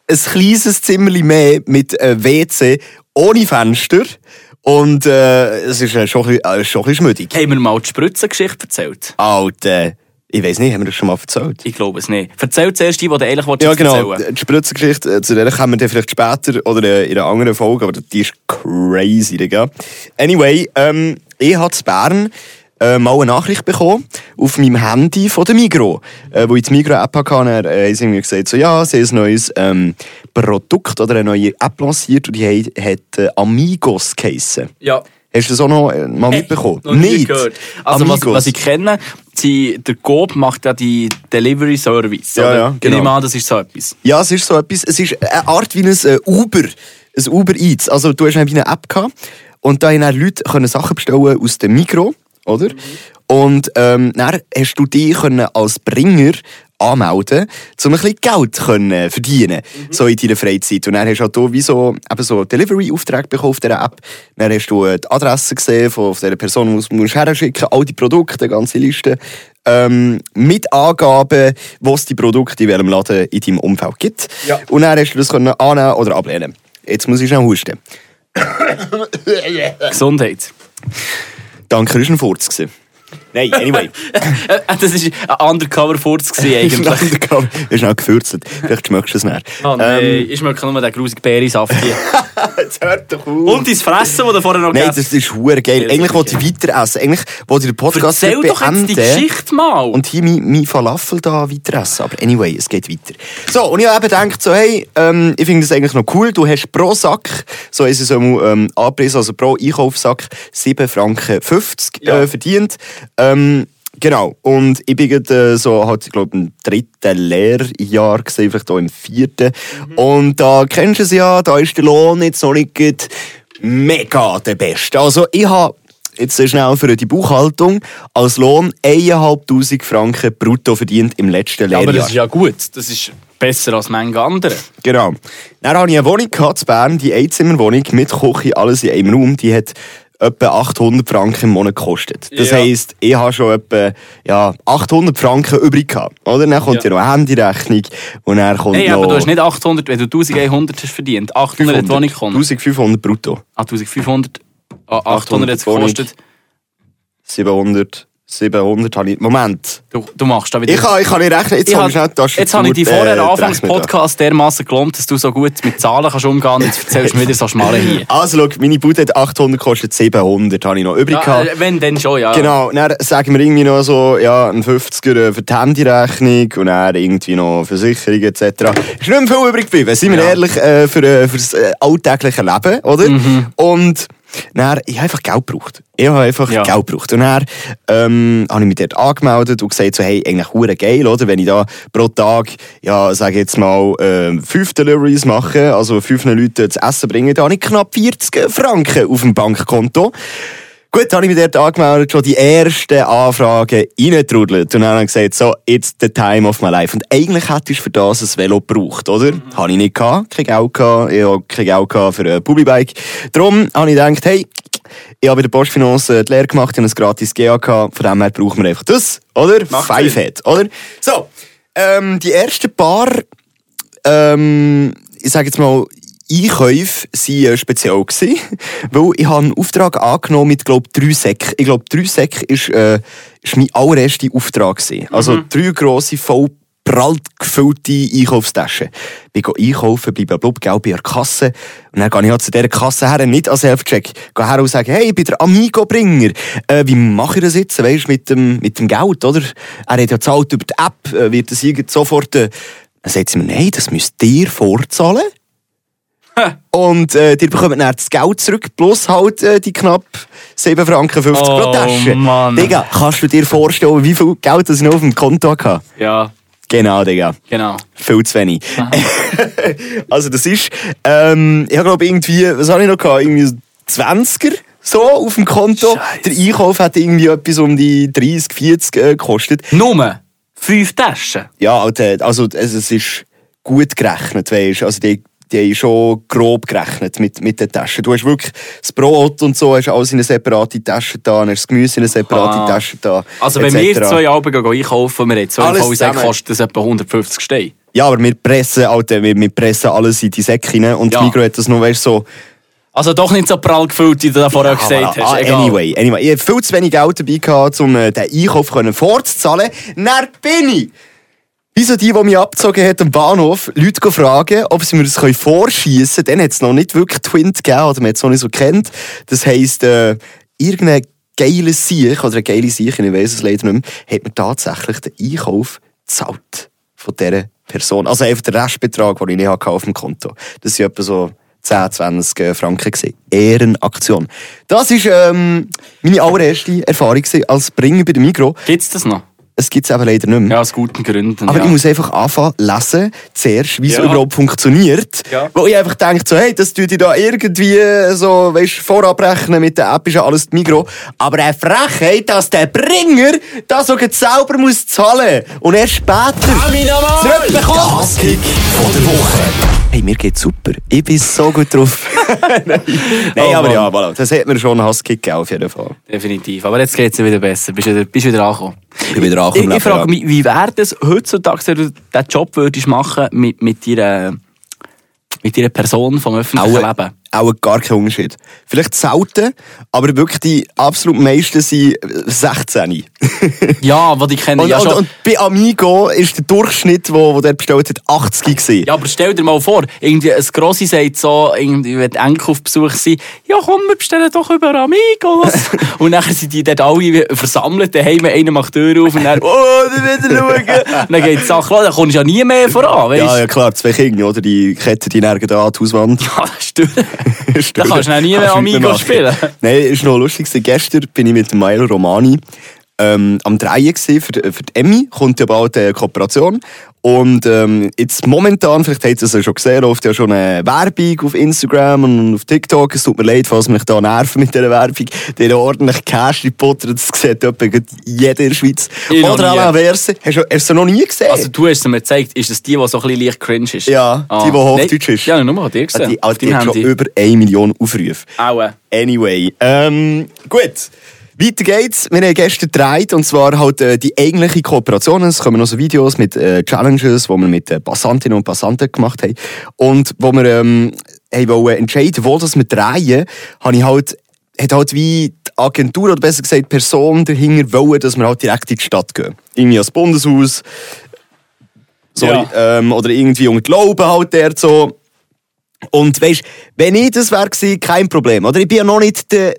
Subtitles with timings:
[0.06, 2.78] ein kleines Zimmer mehr mit äh, WC
[3.14, 4.02] ohne Fenster
[4.64, 7.28] und äh, es ist äh, schon, äh, schon ein bisschen schmüdig.
[7.34, 9.12] Haben wir mal die Spritzengeschichte erzählt?
[9.18, 9.92] Alter,
[10.28, 11.60] ich weiß nicht, haben wir das schon mal erzählt?
[11.64, 12.30] Ich glaube es nicht.
[12.40, 14.12] Erzähl zuerst die, die du eigentlich Ja, genau.
[14.12, 17.26] erzählen Die Spritzengeschichte, äh, zu der kommen wir dann vielleicht später oder äh, in einer
[17.26, 19.68] anderen Folge, aber die ist crazy, Digga.
[20.18, 22.30] Anyway, ähm, ich habe zu Bern
[22.84, 24.04] äh, mal eine Nachricht bekommen
[24.36, 26.00] auf meinem Handy von der Migro,
[26.30, 27.36] äh, wo ich die Migro-App hatte.
[27.36, 29.94] Und dann äh, sie mir gesagt, so, ja, sie haben ein neues ähm,
[30.32, 34.68] Produkt oder eine neue App lanciert und die hat, hat äh, Amigos geheissen.
[34.80, 35.02] Ja.
[35.34, 36.80] Hast du das auch noch äh, mal mitbekommen?
[36.84, 37.54] Noch nie gehört.
[37.82, 38.98] Also was, was ich kenne,
[39.34, 42.36] sie, der Coop macht ja die Delivery Service.
[42.36, 42.56] Ja, oder?
[42.56, 42.96] ja, Ich genau.
[42.96, 43.96] nehme an, das ist so etwas.
[44.04, 46.62] Ja, es ist so etwas, es ist eine Art wie ein äh, Uber,
[47.16, 47.88] ein Uber Eats.
[47.88, 49.12] Also du hast eine App gehabt
[49.60, 52.14] und da haben Leute können Sachen bestellen aus dem Mikro,
[52.46, 52.68] oder?
[53.26, 56.32] Und ähm, dann hast du dich können als Bringer
[56.78, 57.46] anmelden,
[57.84, 60.86] um ein bisschen Geld können verdienen so in deiner Freizeit.
[60.86, 63.96] Und dann hast du halt auch wie so, eben so Delivery-Aufträge bekommen auf dieser App.
[64.36, 67.68] Dann hast du äh, die Adresse gesehen von von dieser Person, die du musst herschicken
[67.70, 69.16] all die Produkte, ganze Liste.
[69.64, 74.28] Ähm, mit Angaben, was die Produkte in welchem Laden in deinem Umfeld gibt.
[74.46, 74.60] Ja.
[74.68, 76.54] Und dann hast du das können annehmen oder ablehnen.
[76.86, 77.78] Jetzt muss ich schnell husten.
[79.90, 80.52] Gesundheit.
[81.68, 82.48] Danke, das war ein Furz.
[83.34, 83.90] Nein, anyway.
[84.80, 86.72] Das war ein Undercover-Furz eigentlich.
[86.72, 88.44] Ich bin schnell gefürzelt.
[88.48, 89.40] Vielleicht schmeckst du es näher.
[89.64, 91.94] Oh nein, ich schmecke nur den grusigen Beerensaft hier.
[92.58, 93.26] Jetzt hört doch auf.
[93.26, 95.82] Und dein Fressen, das du vorher noch Nein, das ist hure geil.
[95.82, 97.00] Das Eigentlich ist wollte ich weiter essen.
[97.02, 99.82] Eigentlich wollte ich den Podcast Erzähl nicht doch jetzt die beenden Geschichte mal.
[99.82, 102.02] Und hier mein, mein Falafel da weiter essen.
[102.02, 103.14] Aber anyway, es geht weiter.
[103.50, 106.32] So, und ich habe eben gedacht, so, hey, ähm, ich finde das eigentlich noch cool.
[106.32, 111.40] Du hast pro Sack, so ist es einmal, ähm, angepriesen, also pro Einkaufssack 7 Franken
[111.40, 112.20] 50 Ja.
[112.20, 112.76] äh, verdient.
[113.16, 113.23] Ähm,
[114.00, 118.70] Genau, und ich bin gerade, äh, so, halt, ich glaube, im dritten Lehrjahr gesehen, vielleicht
[118.70, 119.52] auch im vierten.
[119.96, 123.08] Und da kennst du es ja, da ist der Lohn jetzt noch nicht
[123.60, 124.98] mega der Beste.
[124.98, 125.76] Also ich habe
[126.18, 127.80] jetzt sehr schnell für die Buchhaltung
[128.12, 131.82] als Lohn 1'500 Franken brutto verdient im letzten ja, Lehrjahr.
[131.82, 132.54] aber das ist ja gut.
[132.74, 134.54] Das ist besser als manche andere.
[134.82, 135.14] Genau.
[135.60, 139.14] Dann hatte ich eine Wohnung gehabt, in Bern, die Einzimmerwohnung mit Küche, alles in einem
[139.14, 139.36] Raum.
[139.36, 139.72] Die hat
[140.20, 142.28] etwa 800 Franken im Monat gekostet.
[142.36, 142.56] Das Ja.
[142.58, 143.92] heisst, ich habe schon etwa
[144.26, 146.16] ja, 800 Franken übrig gehabt.
[146.26, 146.46] Oder?
[146.46, 146.90] Dann kommt ja, Ja.
[146.90, 147.82] noch eine Handyrechnung
[148.24, 148.98] und dann kommt Nein, noch...
[148.98, 151.34] aber du hast nicht 800, wenn du 1100 hast verdient.
[151.34, 152.34] 800 hat die Wohnung gekostet.
[152.34, 153.40] 1500 brutto.
[153.54, 154.40] Ah, 1500.
[154.86, 156.14] Ah, 800 hat es gekostet.
[157.24, 158.06] 700.
[158.38, 159.20] 700 habe ich...
[159.20, 159.82] Moment.
[159.90, 160.72] Du, du machst da wieder...
[160.74, 161.58] Ich kann, ich kann nicht rechnen.
[161.58, 163.44] Jetzt Ich habe hab- ich die Tastatur, jetzt habe ich dich äh, vorher gerechnet da.
[163.46, 166.66] Anfangs-Podcast dermaßen gelohnt, dass du so gut mit Zahlen kannst umgehen kannst.
[166.66, 168.04] Jetzt erzählst du mir wieder so Schmarren hier.
[168.08, 171.46] Also, schau, meine Bude hat 800 gekostet, 700 habe ich noch übrig Ja, gehabt.
[171.48, 172.32] äh, wenn, dann schon, ja.
[172.32, 176.94] Genau, dann sagen wir irgendwie noch so, ja, ein 50er für die Handyrechnung und dann
[176.94, 178.40] irgendwie noch Versicherung etc.
[178.42, 180.28] Ist nicht mehr viel übrig geblieben, sind wir Ja.
[180.30, 183.08] ehrlich, äh, für, äh, für das äh, alltägliche Leben, oder?
[183.08, 183.46] Mhm.
[183.56, 184.06] Und
[184.54, 185.82] dann, ich habe einfach Geld gebraucht.
[185.96, 186.62] Ich habe einfach Ja.
[186.62, 187.12] Geld gebraucht.
[187.12, 187.44] Und dann
[187.88, 191.26] ähm, habe ich mich dort angemeldet und gesagt, so, hey, eigentlich hure geil, oder?
[191.26, 192.48] Wenn ich da pro Tag,
[192.82, 197.44] ja, sage jetzt mal, ähm, fünf Deliveries mache, also fünf Leuten zu essen bringe, dann
[197.44, 200.12] habe ich knapp 40 Franken auf dem Bankkonto.
[200.94, 204.72] Gut, dann habe ich mich dort angemeldet, schon die ersten Anfragen reingetrudelt.
[204.76, 206.94] Und dann habe ich gesagt, so, it's the time of my life.
[206.94, 209.32] Und eigentlich hätte ich für das ein Velo gebraucht, oder?
[209.56, 212.92] Habe ich nicht gehabt, kein Geld gehabt, ich habe kein Geld gehabt für ein Publibike.
[213.32, 214.46] Darum habe ich gedacht, hey,
[215.18, 218.06] Ich habe bei der Postfinance die Lehre gemacht, ich habe ein gratis GA gehabt, von
[218.06, 219.64] dem her brauchen wir einfach das, oder?
[219.70, 220.22] Macht Five Sinn.
[220.22, 220.66] Head, oder?
[221.00, 221.28] So,
[221.74, 223.08] ähm, die ersten paar,
[224.04, 225.86] ähm, ich sage jetzt mal,
[226.42, 228.38] Einkäufe waren äh, speziell, gewesen,
[228.90, 231.52] weil ich habe einen Auftrag angenommen mit, glaube drei Säcken.
[231.56, 233.00] Ich glaube, drei Säcke ist, äh,
[233.42, 234.76] ist mein allererster Auftrag.
[234.76, 235.08] Gewesen.
[235.10, 236.50] Also drei grosse, voll
[236.84, 238.90] prall gefüllte Einkaufstaschen.
[239.32, 241.52] Ich gehe einkaufen, blablabla, gell, bei der Kasse.
[241.92, 244.12] Und dann gehe ich halt zu dieser Kasse her, nicht an Self-Check.
[244.34, 246.32] Gehe her und sage, hey, ich bin der Amigo-Bringer.
[246.68, 249.40] Äh, wie mache ich das jetzt, weisst, mit dem, mit dem Geld, oder?
[249.86, 252.34] Er hat ja gezahlt über die App, äh, wird das irgendwie sofort...
[252.34, 252.50] Äh,
[253.02, 255.24] dann sagt sie mir, nein, das müsst ihr vorzahlen.
[256.70, 260.04] Und äh, ihr bekommt dann das Geld zurück, plus halt äh, die knapp
[260.56, 262.14] 7 Franken 50 pro Oh, Tasche.
[262.14, 262.56] Mann.
[262.56, 265.80] Digga, kannst du dir vorstellen, wie viel Geld das ich noch auf dem Konto hatte?
[265.98, 266.32] Ja,
[266.68, 267.34] Genau, Digga.
[267.48, 267.76] genau.
[267.94, 268.60] Viel zu wenig.
[270.10, 270.70] also das ist,
[271.04, 273.22] ähm, ich glaube irgendwie, was habe ich noch gehabt?
[273.22, 273.54] Irgendwie so
[273.88, 275.94] 20er so auf dem Konto.
[275.94, 276.30] Scheiße.
[276.36, 279.62] Der Einkauf hat irgendwie etwas um die 30, 40 äh, gekostet.
[279.72, 280.20] Nur
[280.54, 281.44] fünf Taschen.
[281.58, 283.24] Ja, Alter, also es, es ist
[283.62, 284.86] gut gerechnet, weißt du.
[284.86, 285.22] Also die,
[285.52, 288.02] die haben schon grob gerechnet mit, mit den Taschen.
[288.02, 291.48] Du hast wirklich das Brot und so, hast alles in eine separate Tasche da, hast
[291.48, 292.66] das Gemüse in eine separate Ah.
[292.66, 293.24] Tasche da.
[293.40, 296.18] Also wenn wir zwei Alben einkaufen, wir haben zwei zusammen.
[296.20, 297.72] kostet das etwa 150 Steine.
[297.92, 301.20] Ja, aber wir pressen, Alter, wir, wir pressen alles in die Säcke rein und Ja.
[301.20, 301.26] ja.
[301.26, 302.24] Migro hat das noch, weißt so...
[302.96, 305.32] Also doch nicht so prall gefüllt, wie du da vorher gesagt Ah, hast.
[305.34, 305.54] ah, Egal.
[305.62, 309.68] anyway, anyway, ich hatte viel zu wenig Geld dabei, gehabt, um äh, den Einkauf vorzuzahlen.
[309.96, 310.90] Dann bin ich
[311.76, 316.22] Wieso die, die mich abgezogen hat am Bahnhof, Leute fragen, ob sie mir das vorschießen
[316.22, 316.38] können.
[316.38, 318.48] Dann hat es noch nicht wirklich Twint gegeben, oder man hat es noch nicht so
[318.48, 318.92] kennt.
[319.26, 320.16] Das heisst, äh,
[320.56, 321.02] irgendein
[321.36, 325.00] geiles Siech, oder eine geile Siech, ich weiß es leider nicht mehr, hat mir tatsächlich
[325.00, 326.70] den Einkauf gezahlt.
[326.94, 328.06] Von dieser Person.
[328.06, 330.32] Also einfach der Restbetrag, den ich nicht hatte auf dem Konto.
[330.60, 331.30] Das waren etwa so
[331.62, 332.92] 10, 20 Franken.
[332.92, 333.14] Gewesen.
[333.30, 334.28] Ehrenaktion.
[334.68, 335.68] Das war ähm,
[336.02, 338.54] meine allererste Erfahrung als Bringer bei der Migro.
[338.64, 339.22] Gibt's das noch?
[339.56, 340.56] Es gibt es eben leider nicht mehr.
[340.56, 341.48] Ja, aus guten Gründen.
[341.48, 341.64] Aber ja.
[341.64, 344.02] ich muss einfach anfangen lesen, zuerst, wie es Ja.
[344.04, 345.22] überhaupt funktioniert.
[345.30, 345.48] Ja.
[345.54, 347.78] Wo ich einfach denke, so, hey, das tut ich da irgendwie
[348.16, 350.88] so, weißt, vorabrechnen mit der App, ist ja alles die Migro.
[351.18, 353.32] Aber eine Frechheit, dass der Bringer
[353.68, 355.44] das sogar selber muss zahlen.
[355.60, 356.34] Und erst später
[357.22, 357.98] zurückbekommt.
[358.00, 358.38] Hasskick
[358.82, 359.38] von der Woche.
[359.92, 360.72] Hey, mir geht's super.
[360.88, 362.04] Ich bin so gut drauf.
[362.40, 362.80] Nein, Nein
[363.36, 363.72] Oh, aber Mann.
[363.72, 364.12] ja, voilà.
[364.14, 365.90] das hat mir schon einen Hasskick auf jeden Fall.
[366.12, 366.64] Definitiv.
[366.64, 367.72] Aber jetzt geht's dir wieder besser.
[367.72, 368.74] Bist wieder, bist wieder angekommen.
[369.00, 372.56] Ich bin wieder Ich, ich frage mich, wie wäre das heutzutage, wenn du diesen Job
[372.56, 374.36] würdest machen mit, mit, deiner,
[375.42, 377.10] mit deiner Person vom öffentlichen Auch, Leben?
[377.34, 378.36] Auch gar kein Unterschied.
[378.66, 379.52] Vielleicht selten,
[379.92, 383.04] aber wirklich die absolut meisten sind 16.
[383.80, 384.62] Ja, was ich kenne.
[384.62, 384.98] Und, ja, und, schon.
[384.98, 388.84] und bei Amigo ist der Durchschnitt, wo, wo der bestellt hat, 80 gewesen.
[388.86, 392.62] Ja, aber stell dir mal vor, irgendwie ein Grossi sagt so, irgendwie, wenn Enkel auf
[392.62, 395.52] Besuch sind, ja komm, wir bestellen doch über Amigos.
[395.98, 399.40] und dann sind die dort alle versammelt, daheim, einer macht die Tür auf und dann,
[399.42, 399.54] oh,
[399.96, 400.62] die wieder schauen.
[401.08, 403.24] und dann geht die Sache los, dann kommst du ja nie mehr voran, weißt?
[403.24, 404.40] Ja, ja, klar, zwei Kinder, oder?
[404.40, 406.22] Die ketten die nirgends an die Hauswand.
[406.22, 406.90] Ja, das durch.
[407.74, 409.34] Da kannst du dann nie mehr Amigo spielen.
[409.60, 410.48] Nein, ist noch lustig.
[410.52, 412.38] Gestern bin ich mit Milo Romani
[412.98, 415.08] ähm, am Drehen gewesen für, die- für die Emmy.
[415.10, 416.60] Kommt ja bald eine Kooperation.
[417.00, 420.64] Und ähm, jetzt momentan, vielleicht habt ihr es ja schon gesehen, läuft ja schon eine
[420.64, 422.94] Werbung auf Instagram und auf TikTok.
[422.94, 425.04] Es tut mir leid, falls mich da nerven mit dieser Werbung.
[425.38, 426.94] Die haben ordentlich Cash repottert.
[426.94, 427.66] Das sieht etwa
[428.06, 428.88] jeder in der Schweiz.
[429.10, 430.14] Ich Oder à la verse.
[430.24, 431.26] Hast du, du noch nie gesehen?
[431.30, 433.68] Also du hast es mir gezeigt, ist es die, die so ein bisschen leicht cringe
[433.70, 433.86] ist?
[433.86, 435.26] Ja, die, die Hochdeutsch ist.
[435.26, 436.08] Ja, nur dir Also gesehen.
[436.10, 438.24] die, also die hat schon über 1 Million Aufrufe.
[438.38, 438.72] Aua.
[438.90, 440.72] Anyway, ähm, gut.
[441.36, 442.08] Weiter geht's.
[442.10, 445.22] Wir haben gestern gedreht, und zwar halt äh, die eigentliche Kooperation.
[445.24, 448.90] Es kommen noch so Videos mit äh, Challenges, die wir mit äh, Passantinnen und Passanten
[448.90, 449.34] gemacht haben.
[449.76, 450.92] Und wo wir ähm,
[451.34, 453.24] haben wollen entscheiden, wo das wir drehen,
[453.60, 454.16] habe ich halt,
[454.60, 458.42] hat halt wie die Agentur, oder besser gesagt die Person dahinter wollen, dass wir halt
[458.42, 459.34] direkt in die Stadt gehen.
[459.56, 460.62] Irgendwie ans Bundeshaus,
[462.14, 462.48] so, Ja.
[462.54, 465.00] ähm, oder irgendwie unter die Laube halt dort so.
[465.90, 466.42] Und weißt,
[466.76, 468.44] wenn ich das wäre kein Problem.
[468.44, 469.56] Oder ich bin ja noch nicht der,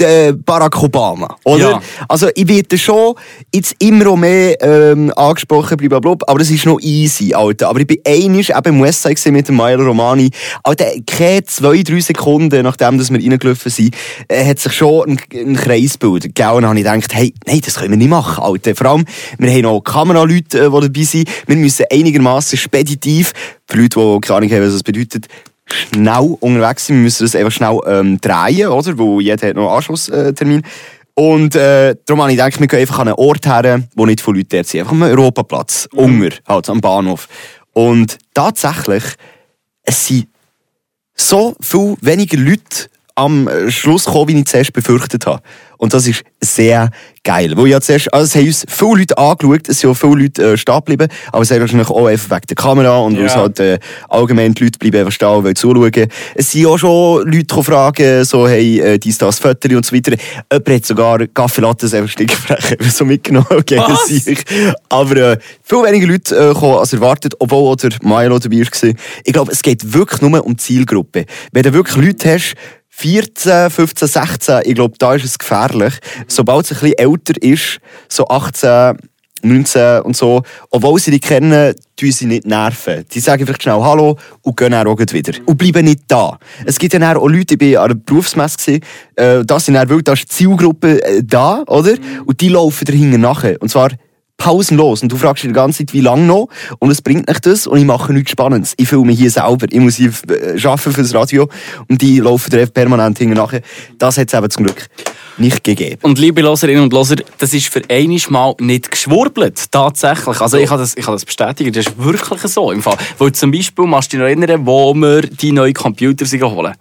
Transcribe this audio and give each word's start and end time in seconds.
der 0.00 0.32
Barack 0.32 0.82
Obama. 0.82 1.36
Oder? 1.44 1.70
Ja. 1.70 1.82
Also 2.08 2.28
ich 2.34 2.48
werde 2.48 2.78
schon 2.78 3.14
jetzt 3.54 3.76
immer 3.78 4.16
mehr 4.16 4.60
ähm, 4.62 5.12
angesprochen, 5.14 5.76
blablabla, 5.76 6.16
aber 6.26 6.38
das 6.38 6.50
ist 6.50 6.66
noch 6.66 6.80
easy, 6.80 7.34
Alter. 7.34 7.68
Aber 7.68 7.80
ich 7.80 7.86
bin 7.86 7.98
einig 8.06 8.50
eben 8.50 8.76
im 8.76 8.82
Westside 8.82 9.30
mit 9.30 9.48
dem 9.48 9.56
Milo 9.56 9.84
Romani. 9.84 10.30
Alter, 10.64 10.86
keine 11.06 11.44
zwei, 11.44 11.82
drei 11.82 12.00
Sekunden, 12.00 12.62
nachdem 12.62 12.98
dass 12.98 13.10
wir 13.10 13.18
reingelaufen 13.18 13.70
sind, 13.70 13.94
äh, 14.28 14.44
hat 14.44 14.58
sich 14.58 14.72
schon 14.72 15.10
ein, 15.10 15.20
ein 15.34 15.56
Kreis 15.56 15.98
gebildet. 15.98 16.34
Gell? 16.34 16.50
Und 16.50 16.62
dann 16.62 16.70
habe 16.70 16.78
ich 16.78 16.84
gedacht, 16.84 17.14
hey, 17.14 17.34
nein, 17.46 17.60
das 17.64 17.76
können 17.76 17.90
wir 17.90 17.98
nicht 17.98 18.10
machen, 18.10 18.42
Alter. 18.42 18.74
Vor 18.74 18.86
allem, 18.86 19.04
wir 19.38 19.50
haben 19.50 19.62
noch 19.62 19.80
Kameraleute, 19.80 20.58
äh, 20.58 20.70
die 20.70 20.80
dabei 20.80 21.02
sind. 21.02 21.28
Wir 21.46 21.56
müssen 21.56 21.86
einigermaßen 21.90 22.58
speditiv, 22.58 23.32
für 23.68 23.76
Leute, 23.76 24.00
die 24.00 24.20
keine 24.20 24.36
Ahnung 24.36 24.50
haben, 24.50 24.66
was 24.66 24.72
das 24.72 24.82
bedeutet, 24.82 25.26
schnell 25.72 26.36
unterwegs 26.40 26.86
sind. 26.86 26.96
Wir 26.96 27.02
müssen 27.04 27.24
das 27.24 27.34
einfach 27.34 27.52
schnell 27.52 27.78
ähm, 27.86 28.20
drehen, 28.20 28.68
oder? 28.68 28.98
Weil 28.98 29.22
jeder 29.22 29.48
hat 29.48 29.56
noch 29.56 29.68
einen 29.68 29.76
Anschlusstermin. 29.76 30.62
Und 31.14 31.54
äh, 31.54 31.96
darum 32.06 32.22
habe 32.22 32.32
ich 32.32 32.38
gedacht, 32.38 32.60
wir 32.60 32.66
gehen 32.66 32.80
einfach 32.80 33.00
an 33.00 33.08
einen 33.08 33.16
Ort 33.16 33.46
her, 33.46 33.82
wo 33.94 34.06
nicht 34.06 34.20
viele 34.20 34.38
Leute 34.38 34.56
dort 34.56 34.66
sind. 34.66 34.80
Einfach 34.80 34.92
am 34.92 35.02
Europaplatz, 35.02 35.88
Unger, 35.94 36.30
halt, 36.46 36.68
am 36.70 36.80
Bahnhof. 36.80 37.28
Und 37.72 38.18
tatsächlich, 38.34 39.04
es 39.82 40.06
sind 40.06 40.28
so 41.14 41.54
viel 41.60 41.96
weniger 42.00 42.38
Leute 42.38 42.88
am 43.20 43.48
Schluss 43.68 44.06
gekommen, 44.06 44.28
wie 44.28 44.38
ich 44.38 44.46
zuerst 44.46 44.72
befürchtet 44.72 45.26
habe. 45.26 45.42
Und 45.76 45.94
das 45.94 46.06
ist 46.06 46.22
sehr 46.42 46.90
geil. 47.24 47.54
Wo 47.56 47.64
ja 47.64 47.80
zuerst, 47.80 48.12
also 48.12 48.24
es 48.24 48.34
haben 48.34 48.46
uns 48.46 48.66
viele 48.68 48.98
Leute 48.98 49.16
angeschaut, 49.16 49.66
es 49.66 49.80
sind 49.80 49.88
auch 49.90 49.94
viele 49.94 50.24
Leute 50.24 50.52
äh, 50.52 50.56
stehen 50.58 50.74
geblieben, 50.74 51.08
aber 51.32 51.42
es 51.42 51.50
haben 51.50 51.60
wahrscheinlich 51.60 51.88
auch 51.88 52.06
einfach 52.06 52.36
wegen 52.36 52.46
der 52.48 52.56
Kamera 52.56 52.98
und 52.98 53.14
Ja. 53.14 53.20
weil 53.20 53.26
es 53.26 53.36
halt 53.36 53.60
äh, 53.60 53.78
allgemein 54.10 54.52
die 54.52 54.64
Leute 54.64 54.78
bleiben 54.78 54.98
einfach 54.98 55.12
stehen 55.12 55.28
und 55.28 55.44
wollen 55.44 55.56
zuschauen. 55.56 56.06
Es 56.34 56.50
sind 56.50 56.66
auch 56.66 56.76
schon 56.76 57.26
Leute 57.26 57.54
die 57.56 57.62
fragen, 57.62 58.24
so, 58.24 58.46
hey, 58.46 58.78
äh, 58.80 58.98
dies, 58.98 59.16
das, 59.16 59.38
Fotos 59.38 59.72
und 59.72 59.86
so 59.86 59.96
weiter. 59.96 60.12
Jemand 60.52 60.68
hat 60.68 60.84
sogar 60.84 61.26
Kaffee 61.28 61.62
Latte 61.62 61.86
einfach 61.86 62.10
stinkfrech 62.10 62.76
so 62.92 63.06
mitgenommen. 63.06 63.46
Was? 63.50 64.10
Aber 64.90 65.16
äh, 65.16 65.38
viel 65.62 65.78
weniger 65.78 66.08
Leute 66.08 66.36
äh, 66.36 66.52
kommen 66.52 66.76
als 66.76 66.92
erwartet, 66.92 67.34
obwohl 67.38 67.72
auch 67.72 67.76
der 67.76 67.90
Milo 68.02 68.38
dabei 68.38 68.58
war. 68.58 68.90
Ich 69.24 69.32
glaube, 69.32 69.50
es 69.50 69.62
geht 69.62 69.94
wirklich 69.94 70.20
nur 70.20 70.44
um 70.44 70.52
die 70.52 70.62
Zielgruppe. 70.62 71.24
Wenn 71.52 71.62
du 71.62 71.72
wirklich 71.72 71.96
Leute 72.04 72.34
hast, 72.34 72.54
14, 72.90 73.70
15, 73.70 74.08
16, 74.08 74.60
ich 74.64 74.74
glaube, 74.74 74.94
da 74.98 75.14
ist 75.14 75.24
es 75.24 75.38
gefährlich. 75.38 75.94
Sobald 76.26 76.66
es 76.66 76.72
ein 76.72 76.80
bisschen 76.80 76.98
älter 76.98 77.42
ist, 77.42 77.80
so 78.08 78.28
18, 78.28 78.98
19 79.42 80.02
und 80.02 80.16
so, 80.16 80.42
obwohl 80.70 81.00
sie 81.00 81.10
die 81.10 81.20
kennen, 81.20 81.74
tun 81.96 82.12
sie 82.12 82.26
nicht 82.26 82.46
nerven. 82.46 83.04
Die 83.12 83.20
sagen 83.20 83.42
einfach 83.42 83.60
schnell 83.60 83.80
Hallo 83.80 84.18
und 84.42 84.56
gehen 84.56 84.72
dann 84.72 84.86
auch 84.86 84.98
wieder. 84.98 85.32
Und 85.46 85.56
bleiben 85.56 85.84
nicht 85.84 86.02
da. 86.08 86.38
Es 86.64 86.78
gibt 86.78 86.92
ja 86.92 86.98
dann 86.98 87.16
auch 87.16 87.28
Leute, 87.28 87.56
ich 87.58 87.74
war 87.74 87.84
an 87.84 87.90
einer 87.90 88.00
Berufsmesse, 88.00 88.80
äh, 89.16 89.44
da 89.44 89.60
sind 89.60 89.74
dann 89.74 89.88
wirklich, 89.88 90.04
da 90.04 90.12
ist 90.12 90.24
die 90.24 90.36
Zielgruppe 90.36 91.02
äh, 91.02 91.22
da, 91.24 91.62
oder? 91.66 91.94
Und 92.26 92.40
die 92.40 92.48
laufen 92.48 92.84
dahinter 92.84 93.18
nachher. 93.18 93.56
Und 93.60 93.70
zwar 93.70 93.90
pausenlos. 94.40 95.02
Und 95.02 95.12
du 95.12 95.16
fragst 95.16 95.44
dich 95.44 95.50
die 95.50 95.54
ganze 95.54 95.78
Zeit, 95.78 95.92
wie 95.92 96.00
lange 96.00 96.24
noch? 96.24 96.48
Und 96.80 96.90
es 96.90 97.02
bringt 97.02 97.28
nicht 97.28 97.46
das 97.46 97.66
und 97.66 97.78
ich 97.78 97.84
mache 97.84 98.12
nichts 98.12 98.32
Spannendes. 98.32 98.74
Ich 98.78 98.88
filme 98.88 99.12
hier 99.12 99.30
selber. 99.30 99.66
Ich 99.70 99.78
muss 99.78 99.96
hier 99.96 100.12
äh, 100.28 100.66
arbeiten 100.66 100.92
für 100.92 101.02
das 101.02 101.14
Radio 101.14 101.48
und 101.88 102.02
die 102.02 102.18
laufen 102.18 102.50
da 102.50 102.64
permanent 102.66 103.18
hinten 103.18 103.36
nachher. 103.36 103.60
Das 103.98 104.16
hat 104.16 104.28
es 104.28 104.34
eben 104.34 104.50
zum 104.50 104.64
Glück 104.64 104.86
nicht 105.36 105.62
gegeben. 105.62 105.98
Und 106.02 106.18
liebe 106.18 106.40
Loserinnen 106.40 106.82
und 106.82 106.92
Loser, 106.92 107.16
das 107.38 107.54
ist 107.54 107.68
für 107.68 107.82
einmal 107.88 108.20
mal 108.28 108.54
nicht 108.60 108.90
geschwurbelt. 108.90 109.70
Tatsächlich. 109.70 110.40
Also 110.40 110.56
ich 110.56 110.68
kann 110.68 110.78
das, 110.78 110.96
ich 110.96 111.04
kann 111.04 111.14
das 111.14 111.24
bestätigen. 111.24 111.72
Das 111.72 111.86
ist 111.86 112.02
wirklich 112.02 112.40
so 112.42 112.72
im 112.72 112.82
Fall. 112.82 112.96
Weil 113.18 113.32
zum 113.32 113.50
Beispiel, 113.50 113.86
machst 113.86 114.12
du 114.12 114.16
dich 114.16 114.20
noch 114.20 114.26
erinnern, 114.26 114.66
wo 114.66 114.94
wir 114.94 115.22
die 115.22 115.52
neuen 115.52 115.74
Computer 115.74 116.24
holen? 116.50 116.74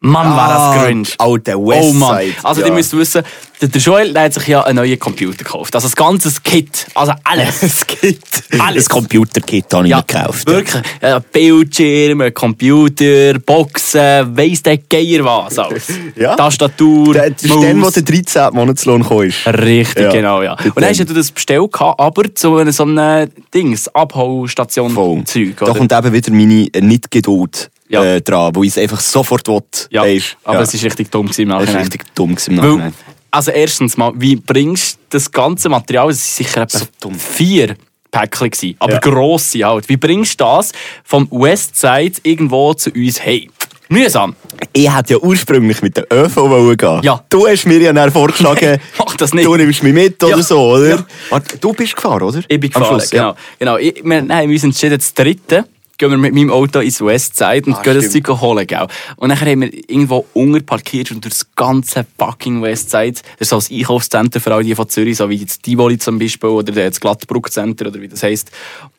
Mann, 0.00 0.30
war 0.30 0.74
das 0.76 0.84
cringe. 0.84 1.08
Alter 1.18 1.58
Oh 1.58 1.92
Mann. 1.92 2.18
Westside. 2.18 2.44
Also, 2.46 2.60
ja. 2.60 2.66
ihr 2.68 2.72
müsst 2.72 2.96
wissen, 2.96 3.22
der 3.60 3.68
der 3.68 3.80
Joel 3.80 4.12
der 4.12 4.22
hat 4.22 4.34
sich 4.34 4.46
ja 4.46 4.62
einen 4.62 4.76
neuen 4.76 4.96
Computer 4.96 5.38
gekauft. 5.38 5.74
Also, 5.74 5.88
das 5.88 5.96
ganze 5.96 6.30
Kit. 6.42 6.86
Also, 6.94 7.14
alles. 7.24 7.62
Es 7.62 7.84
gibt 7.86 8.44
Alles. 8.60 8.86
ein 8.86 8.92
Computerkit 8.92 9.64
habe 9.74 9.86
ich 9.86 9.90
Ja, 9.90 9.96
mir 9.96 10.04
gekauft. 10.04 10.46
Wirklich. 10.46 10.82
Ja, 11.02 11.18
Bildschirm, 11.18 12.32
Computer, 12.32 13.38
Boxen, 13.40 14.36
weiss 14.36 14.62
der 14.62 14.78
Geier 14.78 15.24
was 15.24 15.58
alles. 15.58 15.88
Ja. 16.16 16.36
Tastatur, 16.36 17.14
Der, 17.14 17.30
das 17.30 17.42
ist 17.42 17.50
dann, 17.50 17.60
wo 17.60 17.74
Maus. 17.74 17.94
der 17.94 18.02
13. 18.04 18.54
Monatslohn 18.54 19.02
ist. 19.26 19.46
Richtig, 19.46 20.02
Ja. 20.04 20.10
genau, 20.12 20.42
ja. 20.42 20.52
Und 20.52 20.76
dann 20.76 20.84
hast 20.90 21.00
du 21.00 21.04
das 21.12 21.30
bestellt, 21.32 21.70
aber 21.80 22.34
zu 22.34 22.64
so 22.72 22.82
einem 22.84 23.30
Dings, 23.52 23.88
Abholstation 23.94 24.90
Voll. 24.92 25.24
Zeug, 25.24 25.56
Da 25.58 25.72
kommt 25.72 25.92
eben 25.92 26.12
wieder 26.12 26.30
meine 26.32 26.68
Nicht-Geduld 26.86 27.70
Ja. 27.88 28.04
äh, 28.04 28.20
dran, 28.20 28.54
wo 28.54 28.62
ich 28.62 28.70
es 28.70 28.78
einfach 28.78 29.00
sofort 29.00 29.46
will. 29.48 29.62
ja, 29.90 30.02
weisst. 30.02 30.36
aber 30.44 30.56
ja. 30.58 30.62
es 30.62 30.74
ist 30.74 30.84
richtig 30.84 31.10
dumm 31.10 31.22
im 31.22 31.28
das 31.28 31.38
ist 31.38 31.46
Nachhinein. 31.46 31.76
richtig 31.76 32.02
dumm 32.14 32.34
gewesen 32.34 32.50
im 32.54 32.58
Weil, 32.62 32.68
Nachhinein. 32.68 32.94
also 33.30 33.50
erstens 33.50 33.96
mal, 33.96 34.12
wie 34.16 34.36
bringst 34.36 34.96
du 34.96 35.00
das 35.10 35.30
ganze 35.30 35.68
Material, 35.68 36.10
es 36.10 36.36
sind 36.36 36.46
sicher 36.48 36.62
etwa 36.62 36.78
So 37.02 37.10
vier 37.10 37.76
Päckchen 38.10 38.50
gewesen, 38.50 38.76
aber 38.78 38.92
Ja. 38.94 38.98
grosse 39.00 39.64
halt. 39.64 39.88
Wie 39.88 39.96
bringst 39.96 40.40
du 40.40 40.44
das 40.44 40.72
vom 41.04 41.28
Westside 41.30 42.12
irgendwo 42.22 42.74
zu 42.74 42.90
uns 42.90 43.20
hey? 43.22 43.50
Mühsam. 43.90 44.36
Ich 44.74 44.94
hätte 44.94 45.14
ja 45.14 45.18
ursprünglich 45.20 45.80
mit 45.80 45.96
der 45.96 46.06
ÖV 46.12 46.76
gehen. 46.76 47.00
Ja. 47.02 47.24
Du 47.30 47.46
hast 47.46 47.64
mir 47.64 47.78
ja 47.80 47.90
dann 47.92 48.10
vorgeschlagen, 48.12 48.78
Mach 48.98 49.16
das 49.16 49.32
nicht. 49.32 49.46
du 49.46 49.56
nimmst 49.56 49.82
mich 49.82 49.94
mit 49.94 50.22
oder 50.22 50.36
Ja. 50.36 50.42
so, 50.42 50.60
oder? 50.74 50.88
Ja. 50.90 51.06
Warte, 51.30 51.56
du 51.56 51.72
bist 51.72 51.96
gefahren, 51.96 52.22
oder? 52.22 52.38
Ich 52.46 52.60
bin 52.60 52.70
Am 52.74 52.82
gefahren, 52.82 52.98
Schluss, 53.00 53.10
genau. 53.10 53.34
genau. 53.58 53.76
Ich, 53.78 54.02
wir, 54.04 54.20
nein, 54.20 54.50
wir 54.50 54.58
sind 54.58 54.70
entschieden, 54.70 54.98
das 54.98 55.14
dritte 55.14 55.64
gehen 55.98 56.10
wir 56.10 56.16
mit 56.18 56.32
meinem 56.34 56.50
Auto 56.50 56.78
ins 56.78 57.00
Westside 57.00 57.66
und 57.66 57.74
Ah, 57.74 57.82
gehen 57.82 57.94
das. 57.96 58.10
Zeug 58.10 58.28
holen. 58.40 58.66
Gell? 58.66 58.86
Und 59.16 59.28
dann 59.28 59.40
haben 59.40 59.60
wir 59.60 59.74
irgendwo 59.74 60.24
unterparkiert 60.32 61.10
und 61.10 61.24
durch 61.24 61.34
das 61.34 61.54
ganze 61.54 62.06
fucking 62.18 62.62
Westside, 62.62 63.20
das 63.38 63.50
ist 63.52 63.68
so 63.68 63.74
ein 63.74 63.80
Einkaufszentrum 63.80 64.40
für 64.40 64.54
all 64.54 64.62
die 64.62 64.74
von 64.74 64.88
Zürich, 64.88 65.16
so 65.16 65.28
wie 65.28 65.36
jetzt 65.36 65.62
Tivoli 65.62 65.98
zum 65.98 66.18
Beispiel 66.18 66.50
oder 66.50 66.72
das 66.72 67.00
Glattbruck-Center 67.00 67.88
oder 67.88 68.00
wie 68.00 68.08
das 68.08 68.22
heisst. 68.22 68.50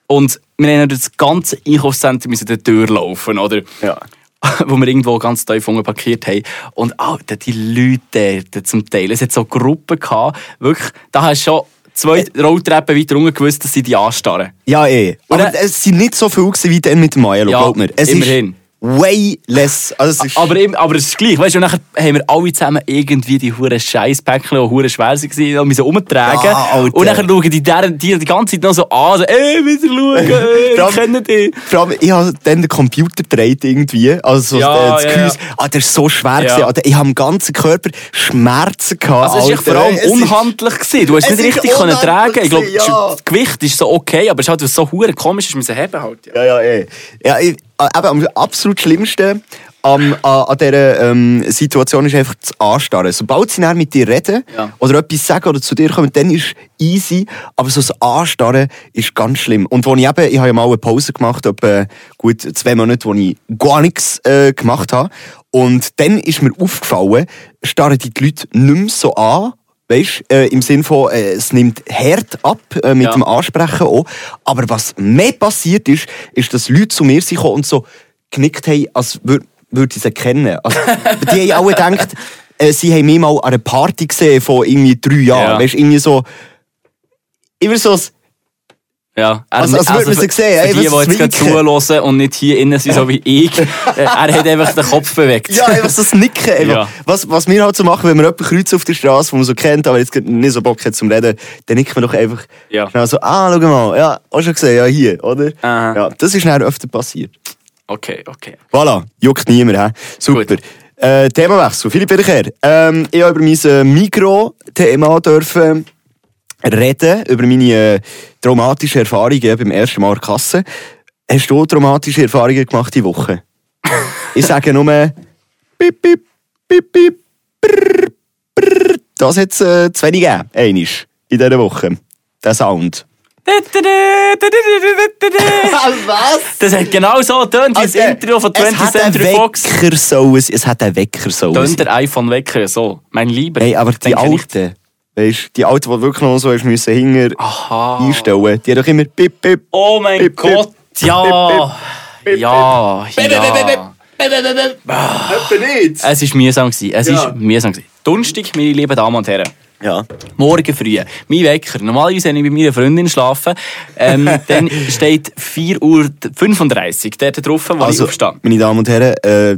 Und 0.08 0.40
wir 0.58 0.80
haben 0.82 0.90
durch 0.90 1.02
das 1.02 1.18
ganze 1.18 1.58
Einkaufszentrum 1.66 2.32
müssen 2.32 2.46
dort 2.46 2.68
durchlaufen, 2.68 3.40
oder? 3.40 3.62
Ja. 3.82 3.98
wo 4.68 4.78
wir 4.78 4.88
irgendwo 4.88 5.18
ganz 5.20 5.44
tief 5.46 5.68
unten 5.68 5.84
parkiert 5.84 6.26
haben. 6.28 6.44
Und 6.74 6.98
Alter, 7.00 7.36
die 7.36 7.52
Leute 7.52 8.44
dort 8.50 8.68
zum 8.68 8.90
Teil, 8.90 9.12
es 9.12 9.22
hat 9.22 9.32
so 9.34 9.44
Gruppen 9.44 10.00
gehabt, 10.00 10.40
wirklich, 10.60 10.90
da 11.12 11.24
hast 11.24 11.46
du 11.46 11.52
schon 11.52 11.62
zwei 12.00 12.26
Rolltreppen 12.38 12.96
weiter 12.98 13.16
unten 13.18 13.34
gewusst, 13.34 13.64
dass 13.64 13.74
sie 13.74 13.84
die 13.84 13.96
anstarren. 13.96 14.52
Ja, 14.66 14.88
eh. 14.88 15.18
Und 15.28 15.40
Aber 15.42 15.52
dann- 15.52 15.62
es 15.66 15.84
sind 15.84 15.98
nicht 15.98 16.16
so 16.16 16.30
viele 16.30 16.48
gewesen 16.52 16.70
wie 16.72 16.80
dann 16.82 17.00
mit 17.00 17.16
dem 17.16 17.22
Milo, 17.24 17.52
Ja, 17.52 17.60
glaub 17.60 17.76
mir. 17.78 17.90
Es 17.96 18.10
immerhin. 18.10 18.50
ist 18.50 18.56
way 18.82 19.40
less. 19.48 19.94
Also 19.98 20.26
es 20.26 20.38
Aber, 20.38 20.56
eben, 20.56 20.76
aber 20.76 20.96
es 20.96 21.08
ist 21.08 21.18
gleich, 21.18 21.38
weißt 21.38 21.56
du, 21.56 21.60
nachher 21.60 21.80
haben 21.98 22.16
wir 22.16 22.24
alle 22.28 22.54
zusammen 22.54 22.82
irgendwie 22.86 23.38
die 23.38 23.54
hure 23.54 23.80
Scheißpäckchen, 23.80 24.58
die 24.58 24.70
hure 24.70 24.90
schwer 24.90 25.08
waren, 25.08 25.60
und 25.60 25.68
müssen 25.68 25.82
umtragen. 25.82 26.42
Ja, 26.44 26.76
und 26.92 27.06
dann 27.06 27.28
schauen 27.28 27.50
die, 27.50 27.62
der, 27.62 27.90
die 27.90 28.18
die 28.18 28.26
ganze 28.26 28.56
Zeit 28.56 28.64
noch 28.64 28.74
so 28.74 28.88
an, 28.90 29.20
so, 29.20 29.24
ey, 29.26 29.66
wieder 29.66 29.88
schauen, 29.88 30.18
ey, 30.18 30.78
wir 30.78 30.88
kennen 30.88 31.24
dich. 31.24 31.54
Vor 31.68 31.82
allem, 31.82 31.98
ich 32.00 32.12
habe 32.12 32.34
dann 32.44 32.62
den 32.62 32.70
Computer 32.70 33.24
gedreht 33.24 33.64
irgendwie. 33.64 34.14
Also 34.24 34.58
so 34.58 34.60
Ja, 34.60 34.94
das 34.94 35.04
ja, 35.04 35.14
Gehäuse. 35.14 35.38
Ah, 35.58 35.68
der 35.68 35.80
ist 35.80 35.94
so 35.94 36.08
schwer. 36.08 36.32
Ja. 36.32 36.40
gewesen. 36.40 36.64
Alter, 36.64 36.82
ich 36.86 36.94
habe 36.94 37.08
am 37.08 37.16
ganzen 37.16 37.54
Körper 37.54 37.90
Schmerzen 38.12 38.98
gehabt. 38.98 39.36
Also 39.36 39.52
es 39.52 39.58
war 39.58 39.74
vor 39.74 39.84
allem 39.84 39.96
Es 39.96 40.12
unhandlich. 40.12 40.80
Gewesen. 40.80 41.08
Du 41.08 41.16
hast 41.18 41.30
nicht 41.30 41.44
richtig 41.44 41.72
können 41.72 41.96
tragen 41.96 42.40
Ich 42.44 42.50
glaube, 42.50 42.70
ja. 42.70 43.10
das 43.10 43.26
Gewicht 43.26 43.62
ist 43.64 43.78
so 43.78 43.92
okay, 43.92 44.30
aber 44.30 44.40
es 44.40 44.46
ist 44.46 44.50
halt 44.50 44.64
was 44.64 44.74
so 44.74 44.90
hure 44.92 45.14
komisch, 45.14 45.50
ist 45.50 45.56
müssen 45.56 45.76
heben 45.76 46.02
halt. 46.02 46.26
Ja. 46.28 46.44
Ja, 46.44 46.46
ja, 46.46 46.62
eh. 46.62 46.88
Ja, 47.24 47.40
ich, 47.40 47.56
äh, 47.80 47.98
eben, 47.98 48.08
am 48.08 48.28
absolut 48.36 48.80
Schlimmste 48.80 49.42
am, 49.82 50.14
an, 50.24 50.44
an 50.44 50.58
dieser 50.58 51.12
ähm, 51.12 51.44
Situation 51.50 52.06
ist 52.06 52.16
einfach 52.16 52.36
das 52.36 52.60
Anstarren. 52.60 53.12
Sobald 53.12 53.52
sie 53.52 53.62
mit 53.76 53.94
dir 53.94 54.08
reden 54.08 54.44
Ja. 54.56 54.74
oder 54.80 55.00
etwas 55.00 55.26
sagen 55.26 55.50
oder 55.50 55.62
zu 55.62 55.76
dir 55.76 55.90
kommen, 55.90 56.10
dann 56.14 56.30
ist 56.32 56.54
easy. 56.78 57.26
Aber 57.56 57.70
so 57.70 57.80
das 57.82 58.02
Anstarren 58.02 58.68
ist 58.94 59.16
ganz 59.16 59.40
schlimm. 59.40 59.66
Und 59.68 59.86
wo 59.86 59.96
ich 59.96 60.08
eben, 60.08 60.28
ich 60.32 60.38
habe 60.38 60.48
ja 60.48 60.54
mal 60.54 60.68
eine 60.68 60.78
Pause 60.78 61.14
gemacht, 61.14 61.46
etwa 61.46 61.86
gut 62.18 62.42
zwei 62.42 62.76
Monate, 62.76 63.06
wo 63.06 63.14
ich 63.14 63.38
gar 63.58 63.82
nichts 63.82 64.20
äh, 64.26 64.54
gemacht 64.54 64.92
habe. 64.92 65.10
Und 65.52 66.00
dann 66.00 66.20
ist 66.20 66.42
mir 66.42 66.52
aufgefallen, 66.60 67.26
starren 67.64 67.98
die 67.98 68.12
Leute 68.24 68.48
nicht 68.54 68.80
mehr 68.80 68.90
so 68.90 69.16
an, 69.16 69.54
Weißt 69.92 70.24
äh, 70.32 70.46
im 70.50 70.62
Sinn 70.62 70.84
von, 70.84 71.12
äh, 71.12 71.32
es 71.32 71.52
nimmt 71.52 71.82
hart 71.92 72.38
ab 72.44 72.60
äh, 72.84 72.94
mit 72.94 73.06
Ja. 73.08 73.12
dem 73.14 73.24
Ansprechen 73.24 73.88
auch. 73.88 74.06
Aber 74.44 74.64
was 74.70 74.94
mehr 74.98 75.32
passiert 75.32 75.90
ist, 75.90 76.08
ist, 76.34 76.54
dass 76.54 76.70
Leute 76.70 76.90
zu 76.90 77.04
mir 77.04 77.22
sind 77.24 77.40
und 77.40 77.66
so 77.66 77.86
genickt 78.30 78.68
haben, 78.68 78.86
als 78.94 79.20
würde 79.24 79.46
würd 79.72 79.96
ich 79.96 80.02
sie 80.04 80.12
kennen. 80.12 80.58
Also, 80.64 80.80
die 81.34 81.52
haben 81.54 81.66
alle 81.66 81.76
gedacht, 81.96 82.10
äh, 82.60 82.72
sie 82.72 82.94
haben 82.94 83.06
mich 83.08 83.18
mal 83.20 83.32
an 83.38 83.44
einer 83.46 83.58
Party 83.58 84.06
gesehen 84.06 84.42
von 84.42 84.64
irgendwie 84.66 84.96
drei 85.00 85.16
Jahren. 85.22 85.52
Ja. 85.54 85.60
Weißt 85.60 85.74
irgendwie 85.74 86.00
so, 86.00 86.24
immer 87.60 87.78
so, 87.78 87.94
ein- 87.94 88.00
Ja. 89.18 89.44
Er, 89.50 89.60
Also, 89.60 89.78
als 89.78 89.88
würde 89.90 90.06
man 90.06 90.16
für- 90.16 90.22
sie 90.22 90.30
sehen, 90.32 90.60
ey, 90.60 90.68
die, 90.74 90.80
die 90.80 90.84
jetzt 90.86 91.18
gerade 91.18 91.30
zuhören 91.30 91.68
und 92.04 92.18
nicht 92.18 92.36
hier 92.36 92.58
innen 92.60 92.80
sind, 92.80 92.94
so 92.94 93.08
wie 93.10 93.20
ich, 93.26 93.58
äh, 93.60 93.66
er 93.98 94.14
hat 94.16 94.48
einfach 94.48 94.74
den 94.74 94.86
Kopf 94.86 95.14
bewegt. 95.14 95.50
ja, 95.50 95.66
einfach 95.66 95.90
so 95.90 96.04
das 96.04 96.14
Nicken. 96.14 96.54
Einfach. 96.54 96.66
Ja. 96.68 96.88
Was, 97.06 97.30
was 97.30 97.48
wir 97.48 97.64
halt 97.64 97.76
so 97.76 97.84
machen, 97.84 98.10
wenn 98.10 98.16
wir 98.18 98.24
jemanden 98.24 98.44
kreuzen 98.46 98.76
auf 98.78 98.86
der 98.86 98.94
Straße, 98.94 99.32
den 99.32 99.40
man 99.40 99.46
so 99.46 99.56
kennt, 99.56 99.88
aber 99.88 99.98
jetzt 100.00 100.16
nicht 100.16 100.54
so 100.54 100.62
Bock 100.62 100.84
hat 100.86 100.96
zum 100.96 101.12
Reden, 101.12 101.36
dann 101.66 101.78
nicken 101.78 101.96
wir 101.96 102.02
doch 102.02 102.14
einfach 102.14 102.44
Ja. 102.70 102.90
schnell 102.90 103.08
so, 103.08 103.18
ah, 103.20 103.52
schau 103.52 103.60
mal, 103.68 103.98
ja, 103.98 104.20
hast 104.34 104.44
schon 104.46 104.54
gesehen, 104.54 104.78
ja, 104.78 104.86
hier, 104.86 105.22
oder? 105.24 105.52
Aha. 105.64 105.96
Ja, 105.96 106.10
das 106.18 106.34
ist 106.36 106.46
dann 106.46 106.62
öfter 106.62 106.88
passiert. 106.88 107.32
Okay, 107.88 108.24
okay. 108.28 108.56
Voilà, 108.72 109.04
juckt 109.20 109.50
niemand, 109.50 109.78
hä? 109.80 109.88
Super. 110.20 110.46
Gut. 110.46 110.60
Äh, 110.98 111.28
Themawechsel. 111.30 111.90
Philipp 111.90 112.10
Wiederkehr. 112.12 112.52
Ähm, 112.62 113.08
ich 113.12 113.22
habe 113.22 113.32
über 113.40 113.42
mein 113.44 113.58
äh, 113.64 113.84
Mikro-Thema 113.84 115.20
dürfen 115.22 115.86
reden, 116.64 117.24
über 117.28 117.46
meine 117.46 117.74
äh, 117.74 118.00
traumatischen 118.42 119.02
Erfahrungen 119.02 119.58
beim 119.58 119.72
ersten 119.72 120.02
Mal 120.02 120.20
Kasse. 120.20 120.64
Hast 121.30 121.50
du 121.50 121.66
traumatische 121.66 122.24
Erfahrungen 122.24 122.66
gemacht 122.66 122.94
die 122.96 123.04
Woche? 123.04 123.44
ich 124.36 124.46
sage 124.46 124.74
nur 124.74 124.86
bip, 125.78 126.02
bip, 126.02 126.26
bip, 126.68 126.92
bip, 126.92 127.20
brrr, 127.62 128.08
brrr. 128.56 128.96
Das 129.18 129.38
hat 129.38 129.52
es 129.52 129.62
äh, 129.62 129.92
zu 129.92 130.08
wenig 130.08 130.22
gegeben, 130.22 130.50
einisch, 130.54 131.06
in 131.28 131.38
dieser 131.38 131.60
Woche. 131.60 131.98
Der 132.44 132.54
Sound. 132.54 133.06
Was? 136.06 136.40
Das 136.60 136.74
hat 136.74 136.92
genau 136.92 137.22
so 137.22 137.40
getönt 137.42 137.78
wie 137.78 137.82
das 137.82 137.96
Intro 137.96 138.40
von 138.40 138.52
20th 138.52 138.68
es 138.68 138.78
hat 138.78 138.92
Century 138.92 139.28
einen 139.28 139.36
Fox. 139.36 139.64
Wecker 139.66 139.98
sollen, 139.98 140.36
es 140.36 140.68
hat 140.68 140.84
einen 140.84 140.96
Wecker 140.96 141.30
sollen. 141.32 141.54
Tönt 141.54 141.80
der 141.80 141.94
iPhone 141.96 142.30
wecker, 142.30 142.68
so. 142.68 143.02
Mein 143.10 143.30
Lieber. 143.30 143.62
Hey, 143.62 143.76
aber 143.76 143.92
die 143.94 144.16
alten, 144.16 144.76
weißt 145.16 145.52
die 145.56 145.66
alten, 145.66 145.92
die 145.92 146.02
wirklich 146.02 146.22
noch 146.22 146.38
so 146.38 146.52
hast 146.54 146.64
müssen 146.64 146.94
hinger 146.94 147.30
einstellen, 148.00 148.62
die 148.66 148.72
haben 148.72 148.76
doch 148.82 148.88
immer 148.88 149.04
bip, 149.06 149.42
bip. 149.42 149.62
Oh 149.72 150.00
mein 150.02 150.20
Bip, 150.20 150.36
Gott, 150.38 150.72
ja. 151.00 151.24
bip, 151.24 151.32
Ja, 151.32 151.48
bip, 152.24 152.34
bip. 152.34 152.40
ja. 152.40 153.06
Etwa 154.18 155.56
nicht. 155.66 156.04
Es 156.04 156.22
war 156.22 156.38
mühsam. 156.38 156.68
Es 156.70 156.82
Ja. 156.82 156.98
ist 157.00 157.36
mühsam. 157.36 157.74
Donnerstag, 158.04 158.56
meine 158.56 158.72
lieben 158.74 158.96
Damen 158.96 159.16
und 159.16 159.28
Herren. 159.28 159.50
Ja. 159.82 160.04
Morgen 160.36 160.76
früh. 160.76 161.00
Mein 161.28 161.44
Wecker. 161.44 161.82
Normalerweise, 161.82 162.30
wenn 162.30 162.36
ich 162.38 162.44
bei 162.44 162.50
meiner 162.50 162.74
Freundin 162.74 163.08
schlafe, 163.08 163.56
ähm, 163.96 164.30
dann 164.48 164.70
steht 164.90 165.32
4.35 165.38 167.06
Uhr 167.06 167.12
dort 167.18 167.46
drauf, 167.48 167.70
wo 167.70 167.84
Also, 167.84 168.04
ich 168.04 168.10
aufstehe. 168.10 168.34
meine 168.42 168.58
Damen 168.58 168.80
und 168.80 168.90
Herren, 168.90 169.16
äh, 169.24 169.56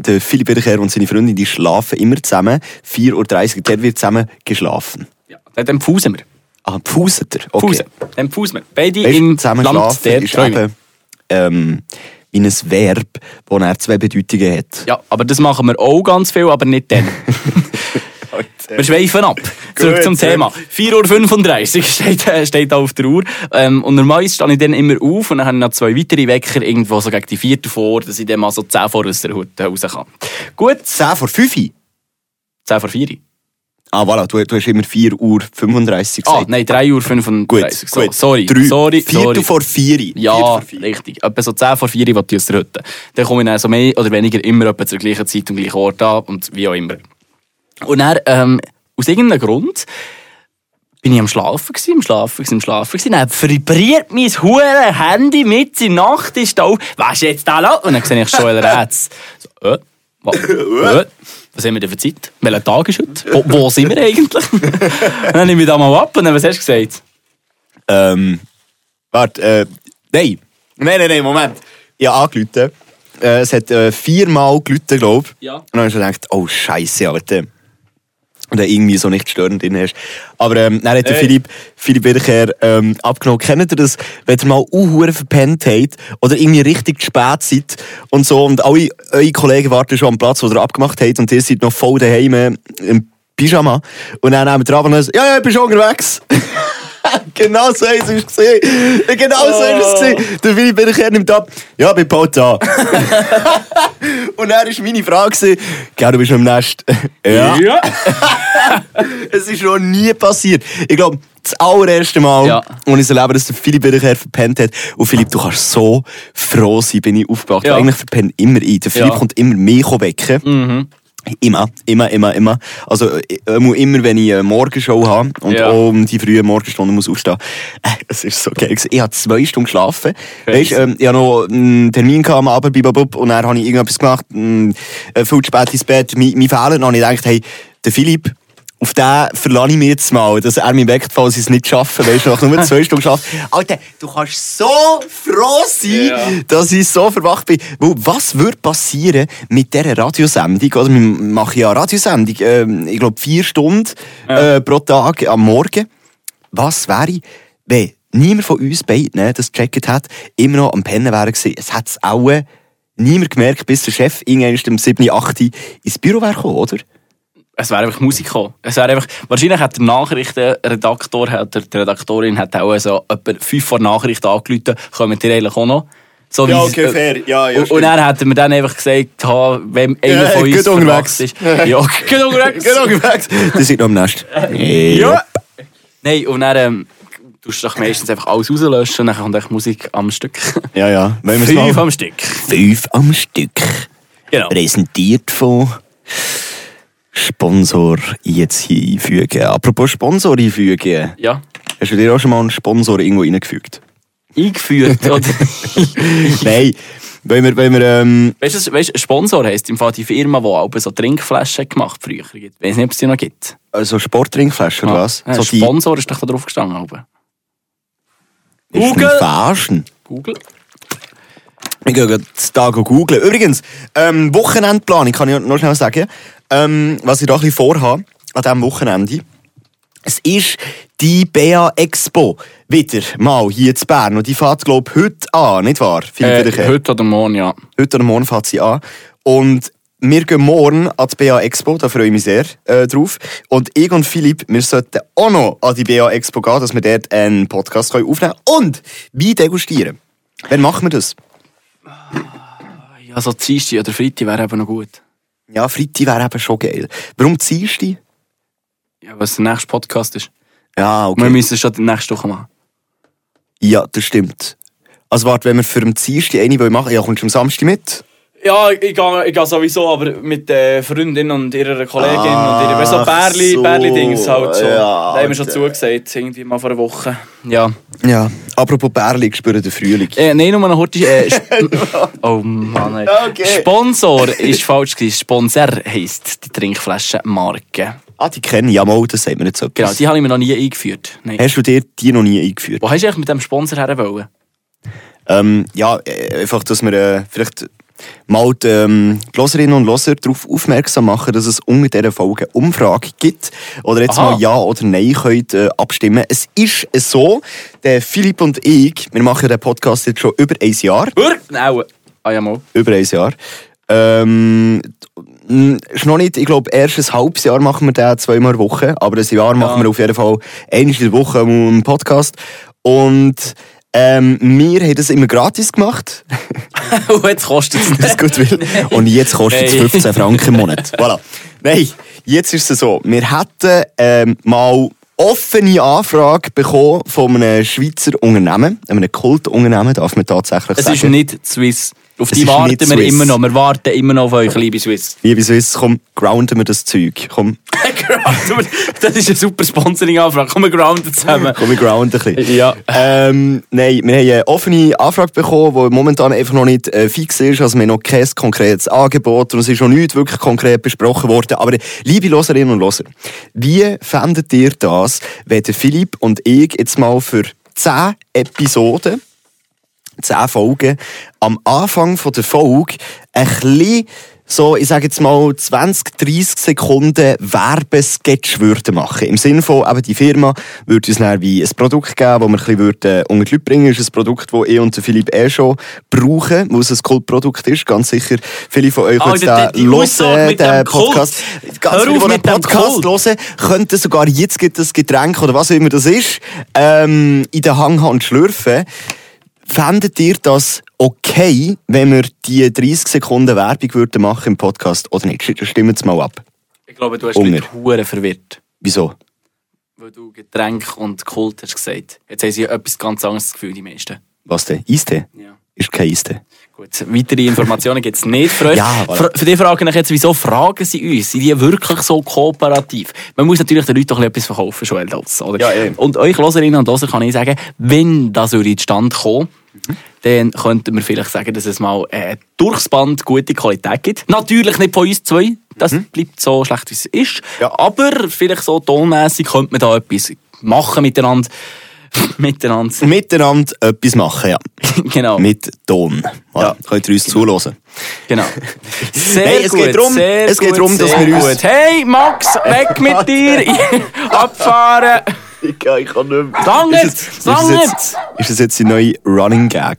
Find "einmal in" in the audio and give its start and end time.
320.70-321.00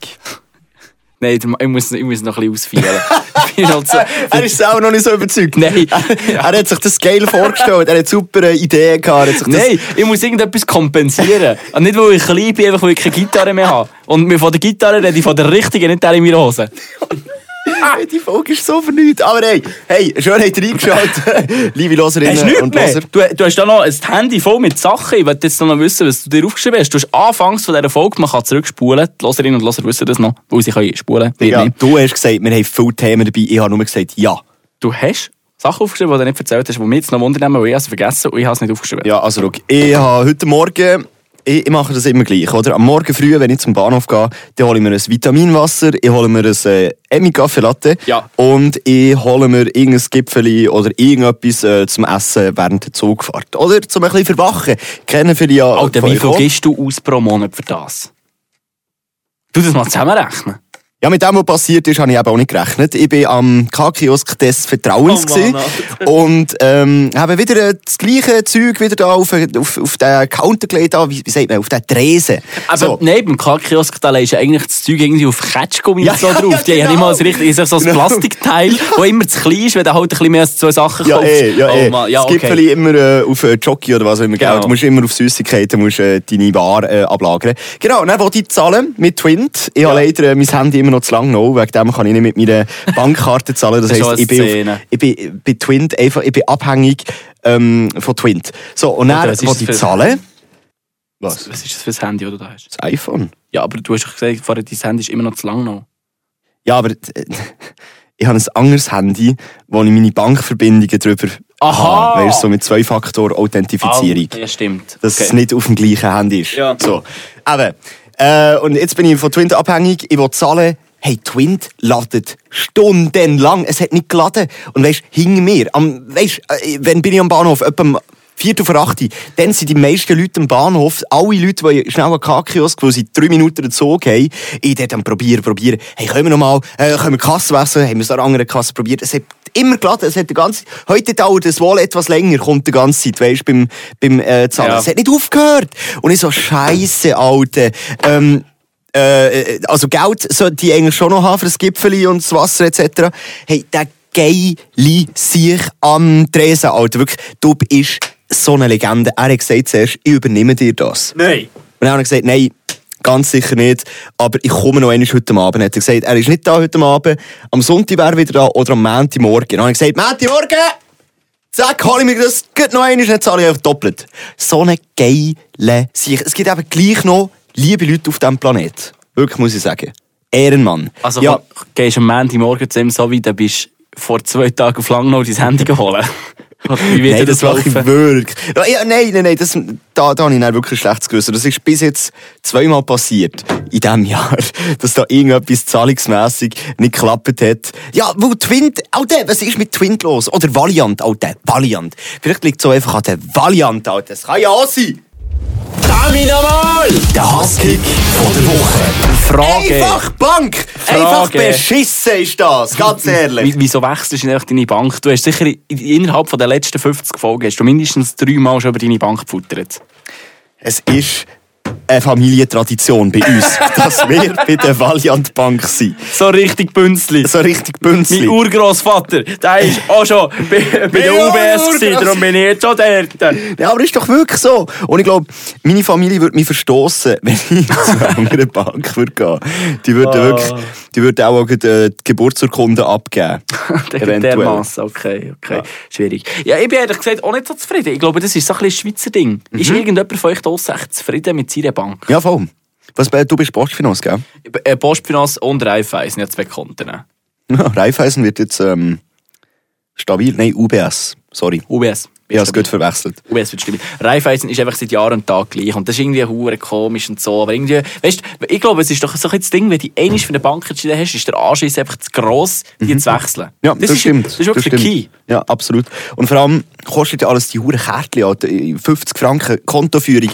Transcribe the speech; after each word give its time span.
Nein, 1.23 1.37
ich 1.59 1.67
muss, 1.67 1.91
ich 1.91 2.03
muss 2.03 2.21
noch 2.23 2.35
ein 2.39 2.51
bisschen 2.51 2.81
bin 3.55 3.67
halt 3.67 3.87
Er 4.31 4.43
ist 4.43 4.65
auch 4.65 4.79
noch 4.79 4.89
nicht 4.89 5.03
so 5.03 5.11
überzeugt. 5.13 5.55
Nein. 5.55 5.85
Er 6.33 6.43
hat 6.43 6.67
sich 6.67 6.79
das 6.79 6.97
geil 6.97 7.27
vorgestellt. 7.27 7.87
Er 7.87 7.99
hat 7.99 8.07
super 8.09 8.41
äh, 8.41 8.55
Ideen 8.55 8.99
gehabt. 8.99 9.27
Er 9.27 9.33
hat 9.33 9.39
sich 9.39 9.47
das 9.53 9.67
Nein, 9.67 9.79
ich 9.95 10.05
muss 10.05 10.23
irgendetwas 10.23 10.65
kompensieren. 10.65 11.59
Und 11.73 11.83
nicht, 11.83 11.95
weil 11.95 12.13
ich 12.13 12.23
klein 12.23 12.53
bin, 12.55 12.65
einfach 12.67 12.81
weil 12.81 12.91
ich 12.91 12.99
keine 12.99 13.13
Gitarre 13.15 13.53
mehr 13.53 13.69
habe. 13.69 13.89
Und 14.07 14.25
mir 14.25 14.39
von 14.39 14.51
der 14.51 14.59
Gitarre 14.59 14.97
rede 15.03 15.15
ich 15.15 15.23
von 15.23 15.35
der 15.35 15.51
richtigen, 15.51 15.91
nicht 15.91 16.01
der 16.01 16.13
in 16.13 16.23
meiner 16.23 16.39
Hose. 16.39 16.71
Die 18.11 18.19
Folge 18.19 18.53
ist 18.53 18.65
so 18.65 18.81
vernünftig. 18.81 19.25
Aber 19.25 19.41
hey, 19.45 19.61
hey, 19.87 20.13
schön 20.19 20.41
habt 20.41 20.57
ihr 20.57 20.63
reingeschaut. 20.63 21.73
Liebe 21.73 21.95
Loserinnen 21.95 22.63
und? 22.63 22.75
Loser. 22.75 23.01
Du, 23.11 23.21
du 23.35 23.45
hast 23.45 23.55
da 23.55 23.65
noch 23.65 23.81
ein 23.81 23.93
Handy 24.07 24.39
voll 24.39 24.59
mit 24.59 24.77
Sachen. 24.77 25.19
Ich 25.19 25.25
wollte 25.25 25.47
jetzt 25.47 25.59
noch 25.61 25.77
wissen, 25.79 26.07
was 26.07 26.23
du 26.23 26.29
dir 26.29 26.45
aufgeschrieben 26.45 26.79
hast. 26.79 26.93
Du 26.93 26.97
hast 26.97 27.13
anfangs 27.13 27.65
von 27.65 27.75
dieser 27.75 27.89
Folge, 27.89 28.21
man 28.21 28.29
kann 28.29 28.43
zurückspulen. 28.43 29.07
Die 29.19 29.25
Loserinnen 29.25 29.59
und 29.59 29.65
Loser 29.65 29.83
wissen 29.83 30.05
das 30.05 30.19
noch, 30.19 30.33
weil 30.49 30.61
sie 30.61 30.71
können 30.71 30.95
spulen. 30.95 31.33
Ja, 31.39 31.65
du 31.79 31.97
hast 31.97 32.13
gesagt, 32.13 32.41
wir 32.41 32.51
haben 32.51 32.63
viele 32.63 32.93
Themen 32.93 33.25
dabei. 33.25 33.45
Ich 33.47 33.59
habe 33.59 33.69
nur 33.69 33.83
gesagt, 33.83 34.13
ja. 34.15 34.39
Du 34.79 34.93
hast 34.93 35.31
Sachen 35.57 35.83
aufgeschrieben, 35.83 36.11
die 36.13 36.19
du 36.19 36.25
nicht 36.25 36.39
erzählt 36.39 36.67
hast, 36.67 36.75
die 36.77 36.83
mich 36.83 36.97
jetzt 36.97 37.11
noch 37.11 37.19
wundern, 37.19 37.53
weil 37.53 37.67
ich 37.67 37.79
sie 37.79 37.89
vergessen 37.89 38.31
und 38.31 38.39
ich 38.39 38.45
habe 38.45 38.53
es 38.53 38.61
nicht 38.61 38.71
aufgeschrieben. 38.71 39.05
Ja, 39.05 39.19
also 39.19 39.41
schau, 39.41 39.51
ich 39.67 39.95
habe 39.95 40.27
heute 40.27 40.45
Morgen, 40.47 41.05
ich, 41.43 41.69
mache 41.69 41.93
das 41.93 42.05
immer 42.05 42.23
gleich, 42.23 42.53
oder? 42.53 42.75
Am 42.75 42.85
Morgen 42.85 43.13
früh, 43.13 43.39
wenn 43.39 43.49
ich 43.49 43.59
zum 43.59 43.73
Bahnhof 43.73 44.07
gehe, 44.07 44.29
dann 44.55 44.67
hole 44.67 44.77
ich 44.79 44.83
mir 44.83 44.91
ein 44.91 44.99
Vitaminwasser, 44.99 45.91
ich 46.01 46.09
hole 46.09 46.27
mir 46.27 46.45
ein 46.45 46.55
äh, 46.65 46.89
Emmy 47.09 47.31
Kaffee 47.31 47.61
Latte 47.61 47.97
Ja. 48.05 48.29
und 48.35 48.79
ich 48.87 49.15
hole 49.15 49.47
mir 49.47 49.65
irgendein 49.75 50.01
Gipfeli 50.09 50.69
oder 50.69 50.91
irgendetwas 50.97 51.63
äh, 51.63 51.85
zum 51.87 52.05
Essen 52.05 52.55
während 52.55 52.85
der 52.85 52.93
Zugfahrt. 52.93 53.55
Oder 53.55 53.81
zum 53.81 54.03
ein 54.03 54.11
bisschen 54.11 54.35
verwachen. 54.35 54.75
Kennen 55.05 55.35
viele 55.35 55.53
ja 55.53 55.73
Alter, 55.73 56.03
wie 56.03 56.17
viel 56.17 56.31
gibst 56.37 56.65
du 56.65 56.87
aus 56.87 57.01
pro 57.01 57.19
Monat 57.19 57.55
für 57.55 57.63
das? 57.63 58.11
Du 59.53 59.61
das 59.61 59.73
mal 59.73 59.83
zusammenrechnen. 59.85 60.55
Ja, 61.03 61.09
mit 61.09 61.19
dem, 61.23 61.35
was 61.35 61.43
passiert 61.45 61.87
ist, 61.87 61.97
habe 61.99 62.11
ich 62.11 62.17
eben 62.19 62.27
auch 62.27 62.37
nicht 62.37 62.47
gerechnet. 62.51 62.93
Ich 62.93 63.09
bin 63.09 63.25
am 63.25 63.67
K-Kiosk 63.71 64.37
des 64.37 64.67
Vertrauens 64.67 65.25
Oh 65.31 65.39
Mann, 65.39 65.63
und 66.05 66.53
ähm, 66.59 67.09
habe 67.15 67.39
wieder 67.39 67.69
äh, 67.69 67.73
das 67.83 67.97
gleiche 67.97 68.43
Zeug 68.43 68.79
wieder 68.79 68.95
da 68.95 69.07
auf, 69.07 69.33
auf, 69.33 69.79
auf 69.79 69.97
den 69.97 70.29
Counter 70.29 70.67
gelegt, 70.67 70.93
wie, 71.07 71.23
wie 71.25 71.29
sagt 71.31 71.49
man, 71.49 71.57
auf 71.57 71.69
den 71.69 71.81
Tresen. 71.87 72.37
Aber 72.67 72.77
So. 72.77 72.97
nein, 73.01 73.25
beim 73.25 73.35
K-Kiosk, 73.35 73.99
da 73.99 74.11
du 74.11 74.17
eigentlich 74.37 74.61
das 74.63 74.83
Zeug 74.83 74.99
irgendwie 75.01 75.25
auf 75.25 75.41
Ketschgummi 75.41 76.03
Ja, 76.03 76.15
so 76.15 76.27
ja, 76.27 76.33
drauf. 76.33 76.53
ja, 76.53 76.59
Die 76.75 76.83
haben 76.83 76.89
nicht 76.91 76.99
genau. 76.99 77.13
so 77.13 77.23
richtig, 77.23 77.49
ist 77.57 77.67
so 77.67 77.77
ein 77.77 77.81
Genau. 77.83 77.93
Plastikteil, 78.07 78.69
das 78.95 79.05
immer 79.07 79.27
zu 79.27 79.39
klein 79.39 79.57
ist, 79.65 79.75
wenn 79.75 79.83
du 79.83 79.93
halt 79.95 80.03
ein 80.03 80.07
bisschen 80.09 80.31
mehr 80.31 80.41
als 80.41 80.57
zwei 80.57 80.71
Sachen 80.71 81.07
Ja, 81.07 81.17
kaufst. 81.17 81.31
eh, 81.31 81.51
ja, 81.57 81.67
oh, 81.67 81.77
eh. 81.77 81.89
Mann, 81.89 82.11
ja, 82.11 82.21
okay. 82.21 82.33
Gipfeli 82.37 82.71
immer 82.73 82.93
äh, 82.93 83.23
auf 83.23 83.41
äh, 83.41 83.57
Jockey 83.59 83.95
oder 83.95 84.05
was 84.05 84.19
auch 84.19 84.25
immer. 84.25 84.37
Genau. 84.37 84.59
Du 84.59 84.67
musst 84.67 84.83
immer 84.83 85.03
auf 85.03 85.13
Süßigkeiten 85.13 85.79
musst, 85.81 85.99
äh, 85.99 86.21
deine 86.21 86.53
Ware 86.53 86.87
äh, 86.91 87.01
ablagern. 87.05 87.55
Genau, 87.79 88.01
und 88.01 88.07
dann 88.09 88.19
wollte 88.19 88.37
ich 88.37 88.49
zahlen 88.49 88.93
mit 88.97 89.17
Twint. 89.17 89.71
Ich 89.73 89.83
habe 89.83 89.95
leider 89.95 90.25
äh, 90.31 90.35
mein 90.35 90.45
Handy 90.47 90.77
immer 90.79 90.90
noch 90.91 91.01
zu 91.01 91.11
lang 91.13 91.31
noch, 91.31 91.55
wegen 91.55 91.71
dem 91.71 91.91
kann 91.91 92.05
ich 92.05 92.13
nicht 92.13 92.21
mit 92.21 92.37
meiner 92.37 92.65
Bankkarte 92.95 93.53
zahlen. 93.55 93.81
Das, 93.81 93.91
Das 93.97 94.07
heisst, 94.09 94.19
ich 94.19 94.27
bin, 94.27 94.69
auf, 94.69 94.77
ich 94.89 94.99
bin 94.99 95.41
bei 95.43 95.53
Twint 95.53 95.97
einfach, 95.97 96.21
ich 96.21 96.31
bin 96.31 96.43
abhängig 96.47 97.03
ähm, 97.43 97.89
von 97.97 98.15
Twint. 98.15 98.51
So, 98.75 98.91
und 98.91 99.07
dann 99.09 99.29
was 99.29 99.57
für- 99.57 99.71
zahlen. 99.73 100.19
Was? 101.19 101.49
Was 101.49 101.63
ist 101.63 101.75
das 101.85 101.95
für 101.95 102.03
ein 102.05 102.07
Handy, 102.09 102.25
das 102.25 102.31
du 102.33 102.37
da 102.39 102.51
hast? 102.51 102.67
Das 102.69 102.83
iPhone. 102.83 103.29
Ja, 103.51 103.61
aber 103.63 103.77
du 103.77 103.93
hast 103.93 104.05
doch 104.05 104.13
gesagt, 104.13 104.43
vorher, 104.43 104.63
dein 104.63 104.77
Handy 104.79 105.01
ist 105.01 105.09
immer 105.09 105.21
noch 105.23 105.35
zu 105.35 105.45
lang 105.47 105.63
noch. 105.63 105.83
Ja, 106.65 106.77
aber 106.77 106.89
äh, 106.91 106.95
ich 108.17 108.27
habe 108.27 108.37
ein 108.39 108.45
anderes 108.55 108.91
Handy, 108.91 109.35
wo 109.67 109.83
ich 109.83 109.91
meine 109.91 110.11
Bankverbindungen 110.11 110.99
drüber 110.99 111.27
Aha! 111.59 112.15
habe. 112.15 112.25
Weißt 112.25 112.41
so 112.41 112.49
mit 112.49 112.63
Zwei-Faktor-Authentifizierung. 112.63 114.27
Ah, 114.33 114.37
ja, 114.37 114.47
stimmt. 114.47 114.97
dass 115.01 115.15
Okay. 115.17 115.23
es 115.25 115.33
nicht 115.33 115.53
auf 115.53 115.67
dem 115.67 115.75
gleichen 115.75 116.11
Handy 116.15 116.41
ist. 116.41 116.53
Ja. 116.55 116.75
So. 116.79 117.03
Aber, 117.45 117.75
Äh, 118.17 118.57
und 118.57 118.75
jetzt 118.75 118.95
bin 118.95 119.05
ich 119.05 119.17
von 119.17 119.31
Twint 119.31 119.53
abhängig. 119.53 120.05
Ich 120.09 120.17
will 120.17 120.29
zahlen. 120.31 120.77
Hey, 120.99 121.17
Twint 121.17 121.69
ladet 121.79 122.37
stundenlang. 122.49 123.65
Es 123.65 123.81
hat 123.81 123.91
nicht 123.91 124.09
geladen. 124.09 124.47
Und 124.73 124.83
weißt, 124.83 125.01
hinter 125.09 125.41
mir, 125.41 125.69
am, 125.73 126.03
weißt, 126.13 126.41
äh, 126.49 126.77
wenn 126.81 127.01
bin 127.01 127.13
ich 127.13 127.19
am 127.19 127.27
Bahnhof, 127.27 127.61
etwa 127.61 127.99
Viertel 128.35 128.65
vor 128.65 128.75
acht, 128.75 128.99
dann 129.35 129.53
sind 129.53 129.69
die 129.69 129.75
meisten 129.75 130.17
Leute 130.17 130.39
am 130.39 130.47
Bahnhof, 130.47 131.03
alle 131.11 131.37
Leute, 131.37 131.63
die 131.69 131.91
schnell 131.91 132.07
einen 132.07 132.19
K-Kiosk, 132.19 132.81
wo 132.81 132.89
sie 132.89 133.05
drei 133.13 133.29
Minuten 133.29 133.69
Zug 133.69 134.07
haben, 134.07 134.29
ich 134.61 134.75
dort 134.75 134.93
am 134.93 135.03
probieren, 135.03 135.43
probieren. 135.43 135.79
Hey, 135.95 136.07
können 136.07 136.25
wir 136.25 136.31
noch 136.31 136.37
mal, 136.37 136.59
äh, 136.79 136.97
können 136.97 137.11
wir 137.11 137.17
Kasse 137.19 137.53
wechseln? 137.53 137.87
Haben 137.87 137.97
wir 137.97 138.01
es 138.01 138.09
an 138.09 138.19
einer 138.19 138.25
anderen 138.25 138.47
Kasse 138.47 138.73
probiert? 138.73 139.03
Es 139.03 139.13
hat 139.13 139.23
immer 139.53 139.77
geladen. 139.77 140.07
Es 140.07 140.15
hat 140.15 140.29
die 140.29 140.33
ganze, 140.33 140.63
heute 140.87 141.13
dauert 141.13 141.45
es 141.45 141.59
wohl 141.59 141.79
etwas 141.79 142.07
länger, 142.07 142.37
kommt 142.37 142.67
die 142.67 142.71
ganze 142.71 143.03
Zeit, 143.03 143.19
weißt, 143.19 143.45
beim, 143.45 143.67
beim, 143.99 144.19
äh, 144.19 144.49
Zahlen. 144.49 144.71
Ja. 144.71 144.79
Es 144.79 144.87
hat 144.87 144.97
nicht 144.97 145.09
aufgehört. 145.09 145.69
Und 146.01 146.11
ich 146.11 146.19
so, 146.19 146.31
Scheiße, 146.31 147.17
Alter. 147.17 147.71
Ähm, 148.03 148.43
äh, 148.93 149.59
also 149.67 149.87
Geld 149.87 150.31
sollte 150.31 150.55
die 150.55 150.73
eigentlich 150.73 150.95
schon 150.95 151.09
noch 151.09 151.23
haben 151.23 151.39
für 151.39 151.45
das 151.45 151.57
Gipfeli 151.57 152.07
und 152.07 152.17
das 152.17 152.31
Wasser 152.33 152.65
etc. 152.65 153.09
Hey, 153.47 153.65
der 153.71 153.87
geile 154.13 155.05
sich 155.15 155.61
am 155.79 156.27
Tresen, 156.31 156.69
Alter. 156.71 156.99
Wirklich, 156.99 157.19
du 157.39 157.55
bist 157.55 157.99
so 158.29 158.53
eine 158.55 158.67
Legende. 158.67 159.11
Er 159.15 159.25
hat 159.25 159.39
gesagt 159.39 159.69
zuerst, 159.69 159.99
ich 160.03 160.13
übernehme 160.13 160.55
dir 160.55 160.73
das. 160.73 161.13
Nein. 161.15 161.47
Und 161.79 161.87
er 161.87 161.93
hat 161.93 161.99
gesagt, 162.03 162.25
nein, 162.25 162.49
ganz 163.03 163.31
sicher 163.31 163.55
nicht. 163.55 163.83
Aber 164.17 164.39
ich 164.41 164.49
komme 164.49 164.81
noch 164.81 164.89
einmal 164.89 165.07
heute 165.07 165.33
Abend. 165.35 165.63
Hat 165.63 165.75
er 165.75 165.79
gesagt, 165.79 166.03
er 166.03 166.15
ist 166.15 166.29
nicht 166.29 166.45
da 166.45 166.57
heute 166.57 166.79
Abend. 166.79 167.19
Am 167.51 167.61
Sonntag 167.61 167.97
wäre 167.97 168.11
er 168.11 168.17
wieder 168.17 168.33
da 168.33 168.47
oder 168.47 168.73
am 168.73 168.83
Montagmorgen. 168.83 169.41
Und 169.41 169.51
dann 169.51 169.61
habe 169.61 169.71
ich 169.71 169.79
gesagt, 169.79 169.97
Montagmorgen! 169.97 170.57
Zack, 171.51 171.83
hole 171.83 171.99
ich 171.99 172.05
mir 172.05 172.15
das 172.15 172.45
geht 172.55 172.71
noch 172.71 172.81
einmal, 172.81 173.05
dann 173.05 173.19
zahle 173.19 173.41
ich 173.41 173.47
einfach 173.49 173.61
doppelt. 173.61 174.05
So 174.37 174.61
eine 174.61 174.77
geile 174.95 175.89
Sicht. 175.91 176.23
Es 176.25 176.33
gibt 176.33 176.49
eben 176.49 176.63
gleich 176.69 177.03
noch 177.03 177.29
liebe 177.55 177.85
Leute 177.85 178.09
auf 178.09 178.19
diesem 178.19 178.37
Planet. 178.37 178.93
Wirklich, 179.15 179.37
muss 179.37 179.53
ich 179.53 179.61
sagen. 179.61 179.91
Ehrenmann. 180.31 180.89
Also 181.01 181.21
ja, 181.21 181.41
gehst 181.75 181.97
am 181.97 182.07
Montagmorgen 182.07 182.69
zu 182.69 182.79
ihm 182.79 182.89
so 182.89 183.11
wie, 183.11 183.21
dann 183.21 183.35
bist 183.35 183.65
du 183.65 184.01
vor 184.01 184.23
zwei 184.23 184.49
Tagen 184.49 184.77
auf 184.77 184.87
Langnau 184.87 185.23
dein 185.23 185.35
Handy 185.35 185.65
geholt. 185.65 186.05
Wie 186.63 187.03
wird 187.03 187.17
Nein, 187.17 187.25
das 187.25 187.39
das 187.39 187.55
mache 187.55 187.67
ich 187.67 187.85
wirklich. 187.85 188.37
Ja, 188.55 188.85
nein, 188.85 189.09
nein, 189.11 189.23
nein, 189.23 189.35
das, 189.35 189.57
da, 189.93 190.13
da 190.13 190.23
habe 190.23 190.35
ich 190.35 190.53
wirklich 190.53 190.79
schlechtes 190.79 191.09
Gewissen. 191.09 191.33
Das 191.33 191.43
ist 191.43 191.63
bis 191.63 191.81
jetzt 191.81 192.11
zweimal 192.43 192.83
passiert 192.83 193.43
in 193.71 193.79
diesem 193.79 194.05
Jahr, 194.05 194.37
dass 194.79 194.93
da 194.93 195.05
irgendetwas 195.07 195.65
zahlungsmässig 195.65 196.55
nicht 196.77 196.93
geklappt 196.93 197.41
hat. 197.41 197.71
Ja, 197.93 198.13
wo 198.15 198.33
Twint, 198.35 198.81
Alter, 198.91 199.27
was 199.27 199.41
ist 199.41 199.57
mit 199.57 199.71
Twint 199.71 200.03
los? 200.03 200.31
Oder 200.31 200.53
Valiant, 200.53 201.01
Alter, 201.01 201.33
Valiant. 201.43 201.95
Vielleicht 202.21 202.43
liegt 202.43 202.61
es 202.61 202.63
so 202.63 202.69
einfach 202.69 202.95
an 202.95 203.03
der 203.03 203.17
Valiant, 203.33 203.87
Alter. 203.87 204.09
Das 204.09 204.23
kann 204.23 204.41
ja 204.41 204.49
auch 204.49 204.67
sein. 204.67 205.01
Dami 205.87 206.25
nochmal! 206.25 206.89
Der 207.13 207.31
Hasskick 207.37 207.79
von 207.79 208.33
der 208.33 208.45
Woche. 208.47 208.79
Frage. 209.27 209.75
Einfach 209.85 210.09
Bank! 210.13 210.65
Einfach 210.87 211.29
Frage. 211.31 211.37
beschissen 211.37 212.13
ist 212.21 212.39
das, 212.39 212.75
ganz 212.75 213.05
ehrlich. 213.05 213.55
Wie- 213.55 213.59
Wieso 213.59 213.81
wechselst 213.81 214.23
du 214.23 214.27
nicht 214.27 214.33
einfach 214.33 214.47
deine 214.47 214.65
Bank? 214.65 215.01
Du 215.01 215.09
hast 215.11 215.23
sicher 215.23 215.45
in- 215.45 215.61
innerhalb 215.67 216.27
von 216.29 216.37
der 216.39 216.47
letzten 216.47 216.79
50 216.79 217.17
Folgen 217.17 217.45
hast 217.47 217.57
du 217.57 217.63
mindestens 217.63 218.15
dreimal 218.15 218.59
schon 218.59 218.69
über 218.69 218.79
deine 218.79 218.97
Bank 218.99 219.21
gefuttert. 219.21 219.81
Es 220.57 220.79
ist 220.81 221.25
eine 221.87 222.01
Familientradition 222.01 223.11
bei 223.11 223.19
uns, 223.27 223.57
dass 223.75 224.07
wir 224.07 224.33
bei 224.47 224.55
der 224.55 224.77
Valiant 224.79 225.33
Bank 225.33 225.63
sind. 225.63 225.95
So 226.13 226.29
richtig 226.29 226.73
Bünzli. 226.73 227.27
So 227.27 227.39
richtig 227.39 227.75
Mein 227.81 227.93
Bünzli. 227.95 228.27
Urgroßvater, 228.27 229.23
der 229.23 229.59
ist 229.59 229.81
auch 229.87 230.05
schon 230.05 230.29
bei, 230.49 230.87
bei 230.87 230.99
der 230.99 231.13
Ja, 231.13 231.27
UBS 231.27 231.79
gewesen, 231.79 232.03
darum 232.03 232.19
bin 232.19 232.35
ich 232.35 232.41
jetzt 232.43 232.61
schon 232.63 232.75
dort. 232.77 233.59
Ja, 233.59 233.71
aber 233.71 233.83
ist 233.83 233.95
doch 233.95 234.07
wirklich 234.07 234.39
so. 234.39 234.65
Und 234.87 234.99
ich 234.99 235.05
glaube, 235.05 235.25
meine 235.63 235.83
Familie 235.83 236.21
würde 236.21 236.35
mich 236.35 236.45
verstoßen, 236.45 237.17
wenn 237.21 237.33
ich 237.33 237.67
zu 237.67 237.91
einer 237.91 238.17
anderen 238.17 238.47
Bank 238.49 238.95
würde 238.97 239.11
gehen. 239.13 239.39
Die 239.85 239.95
würde 239.95 240.11
Ah. 240.11 240.23
wirklich, 240.23 240.51
die 240.95 241.01
würde 241.01 241.25
auch 241.27 241.45
die 241.45 241.89
Geburtsurkunde 242.03 242.85
abgeben. 242.85 243.39
Dermassen, 243.91 244.83
okay, 244.83 245.33
okay. 245.37 245.61
Schwierig. 245.89 246.23
Ja, 246.43 246.57
ich 246.57 246.67
bin 246.67 246.79
ehrlich 246.79 246.97
gesagt 246.97 247.23
auch 247.23 247.31
nicht 247.31 247.47
so 247.47 247.53
zufrieden. 247.53 247.93
Ich 247.93 247.99
glaube, 247.99 248.19
das 248.19 248.35
ist 248.35 248.45
so 248.45 248.53
ein 248.53 248.59
bisschen 248.59 248.89
ein 248.89 248.93
Schweizer 248.93 249.09
Ding. 249.09 249.41
Ist 249.51 249.69
irgendjemand 249.69 250.17
von 250.19 250.31
euch 250.31 250.39
echt 250.69 250.93
zufrieden 250.93 251.35
mit 251.35 251.49
seiner 251.51 251.60
Bank? 251.69 252.05
Ja, 252.09 252.19
voll. 252.19 252.47
Was, 252.95 253.07
äh, 253.09 253.25
du 253.25 253.35
bist 253.35 253.53
Postfinanz, 253.53 254.01
gell? 254.01 254.19
Äh, 254.63 254.75
Postfinanz 254.75 255.37
und 255.37 255.63
Raiffeisen, 255.65 256.19
ja 256.19 256.27
zwei 256.27 256.45
Konten. 256.45 256.87
Ja, 256.87 257.05
Raiffeisen 257.49 258.23
wird 258.23 258.39
jetzt 258.39 258.59
ähm, 258.59 258.99
stabil. 259.95 260.33
Nein, 260.35 260.53
UBS. 260.55 261.15
Sorry. 261.31 261.61
UBS. 261.67 262.09
Ich 262.31 262.37
habe 262.37 262.47
es 262.47 262.53
gut 262.53 262.67
verwechselt. 262.67 263.21
UBS 263.29 263.51
wird 263.51 263.61
stimmen. 263.61 263.81
Raiffeisen 263.99 264.49
ist 264.49 264.57
einfach 264.61 264.75
seit 264.75 264.89
Jahr 264.89 265.11
und 265.11 265.27
Tag 265.27 265.49
gleich. 265.49 265.75
Und 265.75 265.89
das 265.89 265.95
ist 265.95 265.99
irgendwie 265.99 266.23
hure 266.23 266.57
komisch 266.57 267.09
und 267.09 267.19
so. 267.19 267.41
Aber 267.41 267.53
irgendwie, 267.53 267.81
weißt 268.01 268.21
du, 268.21 268.45
ich 268.47 268.61
glaube, 268.61 268.81
es 268.81 268.89
ist 268.89 269.03
doch 269.03 269.13
so 269.17 269.29
ein 269.29 269.39
das 269.39 269.49
Ding, 269.49 269.69
wenn 269.69 269.79
du 269.79 269.89
einmal 269.97 270.17
für 270.17 270.29
eine 270.29 270.39
Bank 270.39 270.69
entschieden 270.69 270.97
hast, 270.97 271.13
ist 271.13 271.27
der 271.27 271.37
Anschiss 271.37 271.77
einfach 271.77 271.97
zu 271.97 272.09
gross, 272.11 272.63
die 272.79 272.95
zu 272.95 273.13
wechseln. 273.13 273.47
Mhm. 273.47 273.67
Ja, 273.67 273.75
das, 273.75 273.91
ist, 273.91 273.99
stimmt. 273.99 274.25
Das 274.27 274.39
ist 274.39 274.45
wirklich 274.45 274.63
das 274.63 274.71
der 274.71 274.77
stimmt. 274.79 275.09
Key. 275.09 275.09
Ja, 275.27 275.39
absolut. 275.41 275.85
Und 276.15 276.27
vor 276.27 276.37
allem 276.37 276.63
kostet 276.85 277.21
ja 277.21 277.27
alles 277.27 277.49
die 277.49 277.59
hure 277.59 277.77
Kärtchen, 277.77 278.23
Alter. 278.23 278.47
50 278.47 279.19
Franken 279.19 279.65
Kontoführung. 279.65 280.29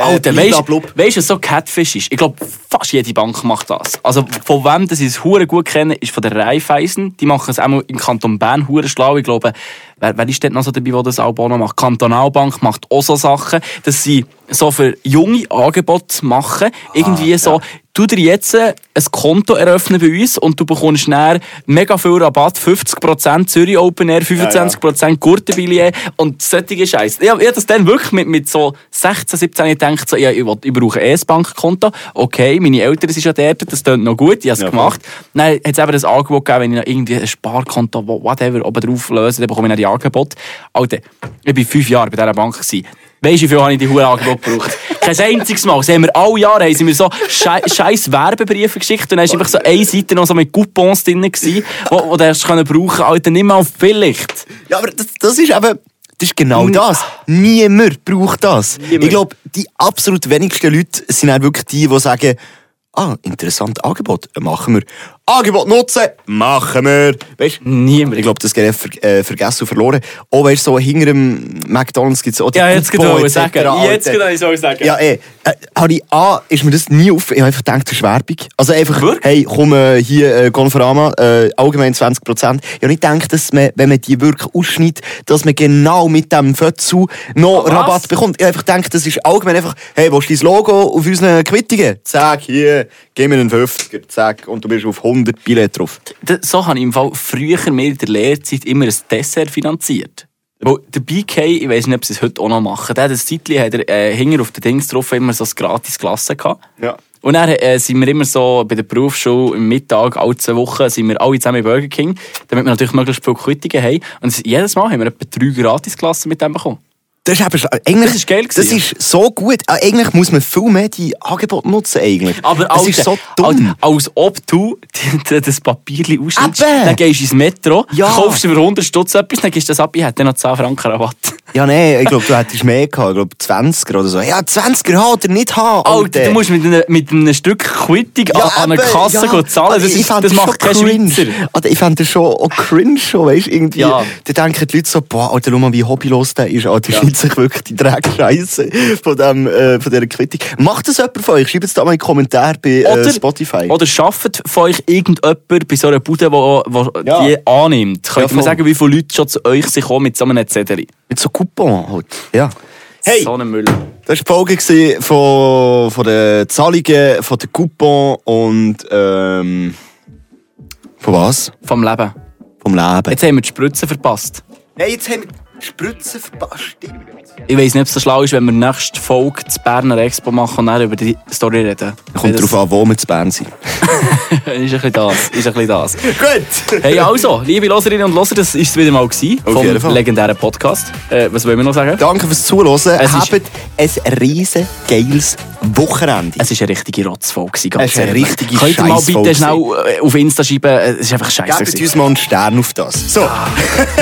Äh, 0.00 0.02
Alter, 0.02 0.34
weißt 0.34 0.68
du, 0.68 1.16
was 1.16 1.26
so 1.26 1.38
Catfish 1.38 1.96
ist? 1.96 2.10
Ich 2.10 2.16
glaube, 2.16 2.36
fast 2.70 2.92
jede 2.92 3.12
Bank 3.12 3.44
macht 3.44 3.68
das. 3.68 4.02
Also, 4.02 4.24
von 4.44 4.64
wem 4.64 4.88
das 4.88 5.00
ich 5.00 5.08
es 5.08 5.24
hure 5.24 5.46
gut 5.46 5.66
kenne, 5.66 5.94
ist 5.94 6.12
von 6.12 6.22
der 6.22 6.34
Raiffeisen. 6.34 7.16
Die 7.18 7.26
machen 7.26 7.50
es 7.50 7.58
auch 7.58 7.68
im 7.68 7.96
Kanton 7.98 8.38
Bern 8.38 8.66
hure 8.66 8.88
schlau. 8.88 9.16
Ich 9.18 9.24
glaube, 9.24 9.52
wer, 9.98 10.16
wer 10.16 10.28
ist 10.28 10.42
dort 10.42 10.54
noch 10.54 10.62
so 10.62 10.70
dabei, 10.70 10.90
der 10.90 11.02
das 11.02 11.20
auch 11.20 11.34
noch 11.36 11.58
macht? 11.58 11.76
Kantonalbank 11.76 12.62
macht 12.62 12.90
auch 12.90 13.02
so 13.02 13.16
Sachen, 13.16 13.60
dass 13.84 14.02
sie 14.02 14.24
so 14.50 14.70
für 14.70 14.96
junge 15.02 15.44
Angebote 15.50 16.24
machen. 16.24 16.70
Irgendwie 16.94 17.36
so, 17.38 17.60
tu 17.94 18.06
dir 18.06 18.18
jetzt 18.18 18.54
ein 18.54 18.74
Konto 19.10 19.54
eröffnen 19.54 20.00
bei 20.00 20.20
uns 20.20 20.38
und 20.38 20.58
du 20.58 20.64
bekommst 20.64 21.08
dann 21.08 21.40
mega 21.66 21.98
viel 21.98 22.12
Rabatt, 22.12 22.58
50% 22.58 23.46
Zürich 23.46 23.78
Open 23.78 24.08
Air, 24.08 24.22
25% 24.22 25.18
Gurtenbillett 25.18 25.94
und 26.16 26.40
solche 26.40 26.86
Scheiße. 26.86 27.22
Ich, 27.22 27.26
ich 27.26 27.46
hab 27.46 27.54
das 27.54 27.66
dann 27.66 27.86
wirklich 27.86 28.12
mit, 28.12 28.28
mit 28.28 28.48
so 28.48 28.74
16, 28.90 29.38
17 29.38 29.66
gedacht, 29.66 30.08
so, 30.08 30.16
ja, 30.16 30.30
ich, 30.30 30.44
will, 30.44 30.56
ich 30.62 30.72
brauche 30.72 31.00
eh 31.00 31.12
ein 31.12 31.20
Bankkonto. 31.26 31.90
Okay, 32.14 32.60
meine 32.60 32.80
Eltern 32.80 33.10
sind 33.10 33.22
schon 33.22 33.34
dort, 33.34 33.72
das 33.72 33.82
klingt 33.82 34.04
noch 34.04 34.16
gut, 34.16 34.44
ich 34.44 34.50
habe 34.50 34.52
es 34.52 34.60
Ja, 34.60 34.70
gemacht. 34.70 35.00
Dann 35.34 35.54
hat 35.54 35.60
es 35.64 35.78
eben 35.78 35.92
das 35.92 36.04
Angebot 36.04 36.44
gegeben, 36.44 36.62
wenn 36.62 36.72
ich 36.72 36.78
noch 36.78 36.86
irgendwie 36.86 37.16
ein 37.16 37.26
Sparkonto, 37.26 38.06
whatever, 38.06 38.64
oben 38.64 38.80
drauf 38.80 39.10
löse, 39.10 39.40
dann 39.40 39.48
bekomme 39.48 39.68
ich 39.68 39.72
dann 39.72 39.78
die 39.78 39.86
Angebote. 39.86 40.36
Alter, 40.72 40.98
ich 41.44 41.56
war 41.56 41.64
fünf 41.64 41.88
Jahre 41.90 42.10
bei 42.10 42.16
dieser 42.16 42.32
Bank. 42.32 42.50
Gewesen. 42.50 42.86
Weißt 43.22 43.36
du, 43.42 43.44
wie 43.44 43.48
viel 43.48 43.60
habe 43.60 43.72
ich 43.72 43.78
die 43.78 43.88
hohe 43.88 44.06
Angebot 44.06 44.42
gebraucht? 44.42 44.70
Kein 45.00 45.18
einziges 45.18 45.64
Mal. 45.66 45.82
Sie 45.82 45.92
haben 45.92 46.02
mir 46.02 46.14
alle 46.16 46.38
Jahre 46.40 46.64
haben 46.64 46.74
sie 46.74 46.84
mir 46.84 46.94
so 46.94 47.08
schei- 47.28 47.62
scheiß 47.66 48.10
Werbebriefe 48.10 48.78
geschickt 48.78 49.12
und 49.12 49.18
dann 49.18 49.28
war 49.28 49.32
einfach 49.34 49.48
so 49.48 49.58
eine 49.58 49.84
Seite 49.84 50.14
noch 50.14 50.26
so 50.26 50.34
mit 50.34 50.50
Coupons 50.52 51.04
drin, 51.04 51.22
wo 51.90 52.16
du 52.16 52.64
brauchen 52.64 53.02
Alter, 53.04 53.30
nicht 53.30 53.42
mal 53.44 53.62
vielleicht. 53.64 54.46
Ja, 54.68 54.78
aber 54.78 54.90
das, 54.90 55.06
das 55.18 55.38
ist 55.38 55.50
eben, 55.50 55.78
das 56.18 56.28
ist 56.28 56.36
genau 56.36 56.68
das. 56.68 57.04
Niemand 57.26 58.04
braucht 58.04 58.42
das. 58.44 58.78
Niemand. 58.78 59.04
Ich 59.04 59.10
glaube, 59.10 59.36
die 59.54 59.66
absolut 59.76 60.28
wenigsten 60.30 60.72
Leute 60.74 61.02
sind 61.08 61.30
auch 61.30 61.40
wirklich 61.42 61.66
die, 61.66 61.88
die 61.88 62.00
sagen, 62.00 62.36
ah, 62.94 63.16
interessantes 63.22 63.82
Angebot, 63.84 64.28
machen 64.38 64.74
wir. 64.76 64.82
Angebot 65.30 65.68
nutzen, 65.68 66.02
machen 66.26 66.84
wir. 66.84 67.14
Weißt 67.38 67.60
du? 67.62 67.68
Niemand. 67.68 68.16
Ich 68.16 68.22
glaube, 68.22 68.38
das 68.40 68.52
geht 68.52 68.74
ver 68.74 68.90
äh, 69.02 69.22
vergessen 69.24 69.62
und 69.62 69.66
verloren. 69.68 70.00
Auch 70.30 70.44
weißt 70.44 70.66
du, 70.66 70.72
so 70.72 70.78
hinter 70.78 71.06
dem 71.06 71.60
McDonalds 71.66 72.22
gibt 72.22 72.34
es 72.34 72.40
auch 72.40 72.50
die 72.50 72.58
Ja, 72.58 72.70
jetzt 72.70 72.90
genau 72.90 73.18
etc., 73.18 73.32
sagen. 73.32 73.82
Jetzt 73.84 74.10
genau 74.10 74.26
ich 74.28 74.38
soll 74.38 74.56
sagen. 74.56 74.84
Ja, 74.84 74.98
eh. 74.98 75.18
Äh, 75.44 75.52
habe 75.76 75.94
ich, 75.94 76.02
A, 76.10 76.42
ist 76.48 76.64
mir 76.64 76.70
das 76.70 76.90
nie 76.90 77.10
auf, 77.10 77.30
ich 77.30 77.38
habe 77.38 77.46
einfach 77.46 77.64
gedacht, 77.64 77.82
das 77.86 77.92
ist 77.92 78.02
Werbung. 78.02 78.36
Also 78.56 78.72
einfach, 78.72 79.00
Wirklich? 79.00 79.24
hey, 79.24 79.44
komm 79.44 79.72
äh, 79.72 80.02
hier, 80.02 80.36
äh, 80.36 80.50
Conforama, 80.50 81.12
äh, 81.18 81.50
allgemein 81.56 81.94
20%. 81.94 82.18
Ich 82.26 82.44
habe 82.44 82.88
nicht 82.88 83.00
gedacht, 83.00 83.32
dass 83.32 83.52
man, 83.52 83.70
wenn 83.74 83.88
man 83.88 84.00
die 84.00 84.20
wirklich 84.20 84.54
ausschneidet, 84.54 85.00
dass 85.26 85.44
man 85.44 85.54
genau 85.54 86.08
mit 86.08 86.30
dem 86.32 86.54
Fötzu 86.54 87.06
noch 87.34 87.60
Ah, 87.60 87.64
was? 87.64 87.72
Rabatt 87.72 88.08
bekommt. 88.08 88.36
Ich 88.38 88.44
habe 88.44 88.48
einfach 88.54 88.66
gedacht, 88.66 88.92
das 88.92 89.06
ist 89.06 89.24
allgemein 89.24 89.56
einfach, 89.56 89.74
hey, 89.94 90.10
wo 90.12 90.18
ist 90.18 90.28
dein 90.28 90.38
Logo 90.38 90.82
auf 90.94 91.06
unseren 91.06 91.42
Quittungen? 91.44 91.98
Zack, 92.04 92.42
hier, 92.42 92.86
gib 93.20 93.28
mir 93.28 93.38
einen 93.38 93.50
50er, 93.50 94.08
zack, 94.08 94.48
und 94.48 94.64
du 94.64 94.68
bist 94.68 94.86
auf 94.86 95.04
100 95.04 95.44
Billett 95.44 95.78
drauf. 95.78 96.00
So 96.40 96.64
habe 96.66 96.78
ich 96.78 96.84
im 96.84 96.92
Fall 96.92 97.10
früher 97.12 97.70
mir 97.70 97.88
in 97.88 97.98
der 97.98 98.08
Lehrzeit 98.08 98.64
immer 98.64 98.86
ein 98.86 98.94
Dessert 99.10 99.50
finanziert. 99.50 100.26
Wo 100.62 100.78
der 100.78 101.00
BK, 101.00 101.44
ich 101.44 101.68
weiß 101.68 101.86
nicht, 101.86 101.96
ob 101.96 102.04
sie 102.04 102.14
es 102.14 102.22
heute 102.22 102.40
auch 102.40 102.48
noch 102.48 102.62
machen, 102.62 102.94
der 102.94 103.04
hat 103.04 103.10
ein 103.10 103.16
Zeitchen 103.18 103.60
hat 103.60 103.74
er, 103.74 103.88
äh, 103.88 104.14
hinter 104.14 104.40
auf 104.40 104.52
den 104.52 104.62
Dings 104.62 104.88
drauf 104.88 105.12
immer 105.12 105.34
so 105.34 105.44
ein 105.44 105.50
gratis 105.54 105.98
Klasse 105.98 106.34
gehabt. 106.34 106.64
Ja. 106.80 106.96
Und 107.20 107.34
dann 107.34 107.50
äh, 107.50 107.78
sind 107.78 108.00
wir 108.00 108.08
immer 108.08 108.24
so 108.24 108.64
bei 108.66 108.74
der 108.74 108.84
Berufsschule 108.84 109.56
im 109.56 109.68
Mittag, 109.68 110.16
alle 110.16 110.36
zwei 110.36 110.56
Wochen, 110.56 110.88
sind 110.88 111.08
wir 111.08 111.20
alle 111.20 111.38
zusammen 111.38 111.58
in 111.58 111.64
Burger 111.64 111.88
King, 111.88 112.18
damit 112.48 112.64
wir 112.64 112.70
natürlich 112.70 112.94
möglichst 112.94 113.22
viele 113.22 113.36
Quittungen 113.36 113.84
haben. 113.84 114.00
Und 114.22 114.46
jedes 114.46 114.76
Mal 114.76 114.90
haben 114.90 115.00
wir 115.00 115.08
etwa 115.08 115.26
drei 115.30 115.62
Gratisklassen 115.62 116.30
mit 116.30 116.40
dem 116.40 116.54
bekommen. 116.54 116.78
Das 117.30 117.38
ist, 117.38 117.46
eben, 117.64 117.80
eigentlich, 117.86 118.06
Das 118.06 118.14
ist 118.16 118.26
geil 118.26 118.46
Das 118.48 118.58
ist 118.72 119.00
so 119.00 119.30
gut. 119.30 119.62
Äh, 119.68 119.86
Eigentlich 119.86 120.12
muss 120.14 120.32
man 120.32 120.40
viel 120.40 120.64
mehr 120.64 120.88
die 120.88 121.14
Angebote 121.22 121.68
nutzen, 121.68 122.00
eigentlich. 122.00 122.36
Aber 122.42 122.64
das 122.64 122.88
ist 122.88 123.04
so 123.04 123.16
dumm. 123.36 123.46
Alter, 123.46 123.76
als 123.80 124.10
ob 124.16 124.44
du 124.48 124.76
das 125.30 125.60
Papierchen 125.60 126.26
ausschnittst, 126.26 126.60
dann 126.62 126.96
gehst 126.96 127.20
du 127.20 127.24
ins 127.24 127.32
Metro, 127.32 127.86
Ja. 127.92 128.08
kaufst 128.08 128.42
für 128.42 128.50
100 128.50 128.84
Stutz 128.84 129.14
etwas, 129.14 129.40
dann 129.40 129.50
gibst 129.52 129.68
du 129.68 129.70
das 129.70 129.78
ab, 129.80 129.94
ich 129.94 130.02
hätte 130.02 130.14
dann 130.14 130.26
noch 130.26 130.34
10 130.34 130.56
Franken 130.56 130.90
Rabatt. 130.90 131.16
Ja, 131.54 131.66
nee, 131.66 132.00
ich 132.00 132.08
glaube, 132.08 132.24
du 132.26 132.36
hättest 132.36 132.64
mehr 132.64 132.86
gehabt. 132.86 133.10
Ich 133.10 133.14
glaube, 133.16 133.34
20er 133.64 133.90
oder 133.98 134.08
so. 134.08 134.20
Ja, 134.20 134.38
20er 134.38 134.94
haben 134.94 135.12
oder 135.14 135.28
nicht 135.28 135.56
haben. 135.56 135.84
Alter, 135.84 136.24
du 136.24 136.30
musst 136.32 136.50
mit 136.50 136.64
einem, 136.64 136.82
mit 136.88 137.10
einem 137.10 137.34
Stück 137.34 137.58
Quittung 137.60 138.26
Ja, 138.34 138.44
an, 138.44 138.70
an 138.70 138.78
eben, 138.78 138.82
Kasse 138.82 139.16
ja. 139.26 139.44
zahlen. 139.44 139.44
Das, 139.46 139.56
Also, 139.58 139.86
ich 139.86 140.00
ist, 140.00 140.10
das 140.10 140.24
schon 140.26 140.36
macht 140.36 140.58
kein 140.60 140.72
cringe. 140.74 141.10
Schweizer. 141.10 141.30
Alter, 141.52 141.68
ich 141.70 141.78
fand 141.78 141.98
das 142.00 142.08
schon 142.08 142.24
auch 142.26 142.48
cringe, 142.50 142.98
schon, 142.98 143.26
weißt 143.26 143.48
irgendwie. 143.48 143.80
Ja. 143.80 144.02
Da 144.24 144.32
denken 144.44 144.66
die 144.66 144.76
Leute 144.76 144.88
so, 144.88 145.00
boah, 145.00 145.32
Alter, 145.32 145.50
schau 145.50 145.58
mal, 145.58 145.72
wie 145.72 145.82
hobbylos 145.84 146.34
der 146.34 146.48
ist. 146.50 146.66
Alter, 146.66 146.92
Ja. 146.92 147.00
sich 147.14 147.36
wirklich 147.36 147.62
die 147.64 147.76
Dreckscheiße 147.76 148.68
von, 149.02 149.16
dem, 149.16 149.46
äh, 149.46 149.80
von 149.80 149.90
dieser 149.92 150.06
Quittung. 150.06 150.40
Macht 150.58 150.88
das 150.88 150.98
jemand 150.98 151.18
von 151.24 151.34
euch? 151.34 151.48
Schreibt 151.48 151.64
es 151.64 151.74
da 151.74 151.84
mal 151.84 151.92
in 151.92 151.98
die 151.98 152.04
Kommentare 152.04 152.54
bei 152.62 152.80
Oder, 152.86 153.06
äh, 153.06 153.12
Spotify. 153.12 153.66
oder 153.68 153.86
schafft 153.86 154.42
von 154.46 154.64
euch 154.64 154.82
irgendjemand 154.86 155.48
bei 155.48 155.76
so 155.76 155.88
einer 155.88 156.00
Bude, 156.00 156.30
wo, 156.30 156.62
wo 156.66 156.90
Ja. 157.04 157.24
die 157.26 157.36
annimmt? 157.46 158.06
Ja, 158.06 158.12
Könnt 158.14 158.30
ihr 158.32 158.36
mir 158.36 158.42
sagen, 158.42 158.64
wie 158.64 158.74
viele 158.74 158.96
Leute 158.96 159.14
schon 159.14 159.28
zu 159.28 159.44
euch 159.44 159.66
sind 159.66 159.88
mit 160.00 160.16
so 160.16 160.24
einem 160.24 160.46
Zettel? 160.46 160.86
Mit 161.10 161.18
so 161.18 161.28
Coupon 161.28 161.86
halt. 161.92 162.06
Ja. 162.32 162.48
Hey, 163.04 163.22
So 163.22 163.34
ein 163.34 163.50
Müll. 163.50 163.64
das 164.06 164.18
war 164.26 164.44
die 164.44 164.56
Folge 164.58 165.00
von, 165.02 165.90
von 165.90 166.04
den 166.04 166.48
Zahlungen, 166.48 167.22
von 167.22 167.38
den 167.38 167.52
Coupon 167.52 168.16
und 168.24 168.76
ähm, 168.90 169.74
von 170.98 171.14
was? 171.14 171.50
Vom 171.64 171.82
Leben. 171.82 172.12
Vom 172.62 172.74
Leben. 172.74 173.10
Jetzt 173.10 173.22
haben 173.22 173.34
wir 173.34 173.42
die 173.42 173.48
Spritze 173.48 173.86
verpasst. 173.86 174.44
Hey, 174.76 174.92
jetzt 174.92 175.08
haben 175.08 175.22
wir 175.22 175.28
die 175.60 175.66
Spritze 175.66 176.20
verpasst. 176.20 176.76
Ich 177.46 177.56
weiss 177.56 177.74
nicht, 177.74 177.82
ob 177.82 177.86
es 177.88 177.94
so 177.94 178.00
schlau 178.00 178.22
ist, 178.22 178.32
wenn 178.32 178.44
wir 178.44 178.52
nächste 178.52 179.00
Folge 179.00 179.42
das 179.44 179.58
Berner 179.58 179.98
Expo 179.98 180.30
machen 180.30 180.60
und 180.60 180.66
dann 180.66 180.82
über 180.82 180.96
die 180.96 181.16
Story 181.32 181.62
reden. 181.62 181.92
Kommt 182.14 182.34
das, 182.34 182.42
darauf 182.42 182.64
an, 182.64 182.70
wo 182.70 182.84
wir 182.84 182.96
zu 182.96 183.06
Bern 183.06 183.30
sind. 183.30 183.48
ist 184.30 184.46
ein 184.46 184.70
bisschen 184.70 184.92
das. 184.92 185.14
Ist 185.30 185.46
ein 185.46 185.52
bisschen 185.52 185.68
das. 185.68 185.96
Gut. 185.96 186.82
Hey, 186.82 186.98
also, 186.98 187.42
liebe 187.44 187.66
Loserinnen 187.66 188.06
und 188.06 188.14
Loser, 188.14 188.34
das 188.34 188.54
war 188.54 188.60
es 188.60 188.76
wieder 188.76 188.92
mal 188.92 189.08
gewesen 189.08 189.40
Auf 189.44 189.62
jeden 189.62 189.72
vom 189.72 189.80
Fall. 189.80 189.94
legendären 189.94 190.36
Podcast. 190.36 190.92
Äh, 191.08 191.28
was 191.32 191.44
wollen 191.44 191.56
wir 191.56 191.64
noch 191.64 191.74
sagen? 191.74 191.96
Danke 191.98 192.26
fürs 192.26 192.44
Zuhören. 192.44 192.74
Es 192.74 193.12
Habt 193.12 193.32
ein 193.76 194.12
riesen 194.18 194.66
geiles 194.88 195.36
Wochenende. 195.62 196.38
Es 196.38 196.50
war 196.50 196.58
eine 196.60 196.68
richtige 196.70 197.06
Rotzfolge. 197.06 197.52
Es 197.54 197.64
ist 197.64 197.98
eine 197.98 198.14
richtige 198.14 198.56
Könnt 198.56 198.78
ihr 198.78 198.84
mal 198.84 199.00
bitte 199.00 199.34
schnell 199.34 199.58
äh, 199.86 200.00
auf 200.00 200.14
Insta 200.14 200.42
schreiben? 200.42 200.72
Es 200.72 201.00
ist 201.00 201.12
einfach 201.12 201.30
scheiße. 201.30 201.64
Gebt 201.64 201.80
uns 201.80 201.94
mal 201.94 202.06
einen 202.06 202.16
Stern 202.16 202.58
auf 202.58 202.72
das. 202.72 203.12
So. 203.12 203.28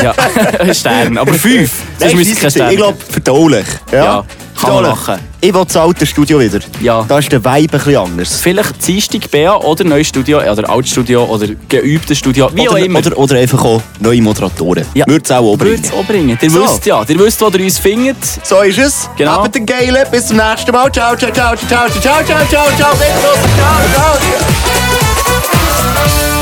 Ja, 0.02 0.14
Stern. 0.74 1.18
Aber 1.18 1.34
fünf. 1.34 1.72
Sonst 1.98 2.12
Nein, 2.12 2.16
müsste 2.16 2.40
kein 2.40 2.50
Stern 2.50 2.70
ich 2.70 2.76
glaube, 2.76 2.98
verdaulich. 3.28 3.66
Ja, 3.92 4.24
kann 4.60 4.74
man 4.74 4.82
machen. 4.84 5.18
Ich 5.40 5.54
will 5.54 5.64
das 5.64 5.76
alte 5.76 6.04
Studio 6.04 6.40
wieder. 6.40 6.58
Ja. 6.80 7.04
Da 7.06 7.18
ist 7.20 7.30
der 7.30 7.44
Vibe 7.44 7.54
ein 7.54 7.66
bisschen 7.68 7.96
anders. 7.96 8.40
Vielleicht 8.40 8.86
Dienstag 8.86 9.30
BA 9.30 9.54
oder 9.56 9.84
neues 9.84 10.08
Studio 10.08 10.38
oder 10.40 10.68
Altstudio 10.68 11.24
oder 11.24 11.46
geübtes 11.68 12.18
Studio, 12.18 12.50
wie 12.54 12.68
auch 12.68 12.72
oder, 12.72 12.84
immer. 12.84 12.98
Oder, 12.98 13.16
oder 13.16 13.36
einfach 13.36 13.64
auch 13.64 13.80
neue 14.00 14.20
Moderatoren. 14.20 14.84
Ja. 14.94 15.06
Würde 15.06 15.22
es 15.24 15.30
auch 15.30 15.42
Würde 15.44 15.64
bringen. 15.64 15.84
es 15.84 15.92
auch 15.92 16.04
bringen. 16.04 16.38
Ihr 16.40 16.50
So. 16.50 16.62
wisst 16.64 16.86
ja, 16.86 17.04
ihr 17.06 17.18
wisst, 17.20 17.40
wo 17.40 17.48
ihr 17.48 17.64
uns 17.64 17.78
findet. 17.78 18.16
So 18.42 18.62
ist 18.62 18.78
es. 18.78 19.08
Genau. 19.16 19.42
Habt 19.44 19.54
den 19.54 19.64
Geilen. 19.66 20.04
Bis 20.10 20.26
zum 20.26 20.38
nächsten 20.38 20.72
Mal. 20.72 20.90
Ciao, 20.92 21.14
ciao, 21.16 21.32
ciao, 21.32 21.54
ciao, 21.56 21.86
ciao, 22.00 22.00
ciao, 22.00 22.24
ciao, 22.24 22.46
ciao, 22.50 22.66
ciao, 22.66 22.66
ciao, 22.80 23.06
ciao, 23.06 23.46
ciao, 23.56 24.18
ciao. 25.94 26.38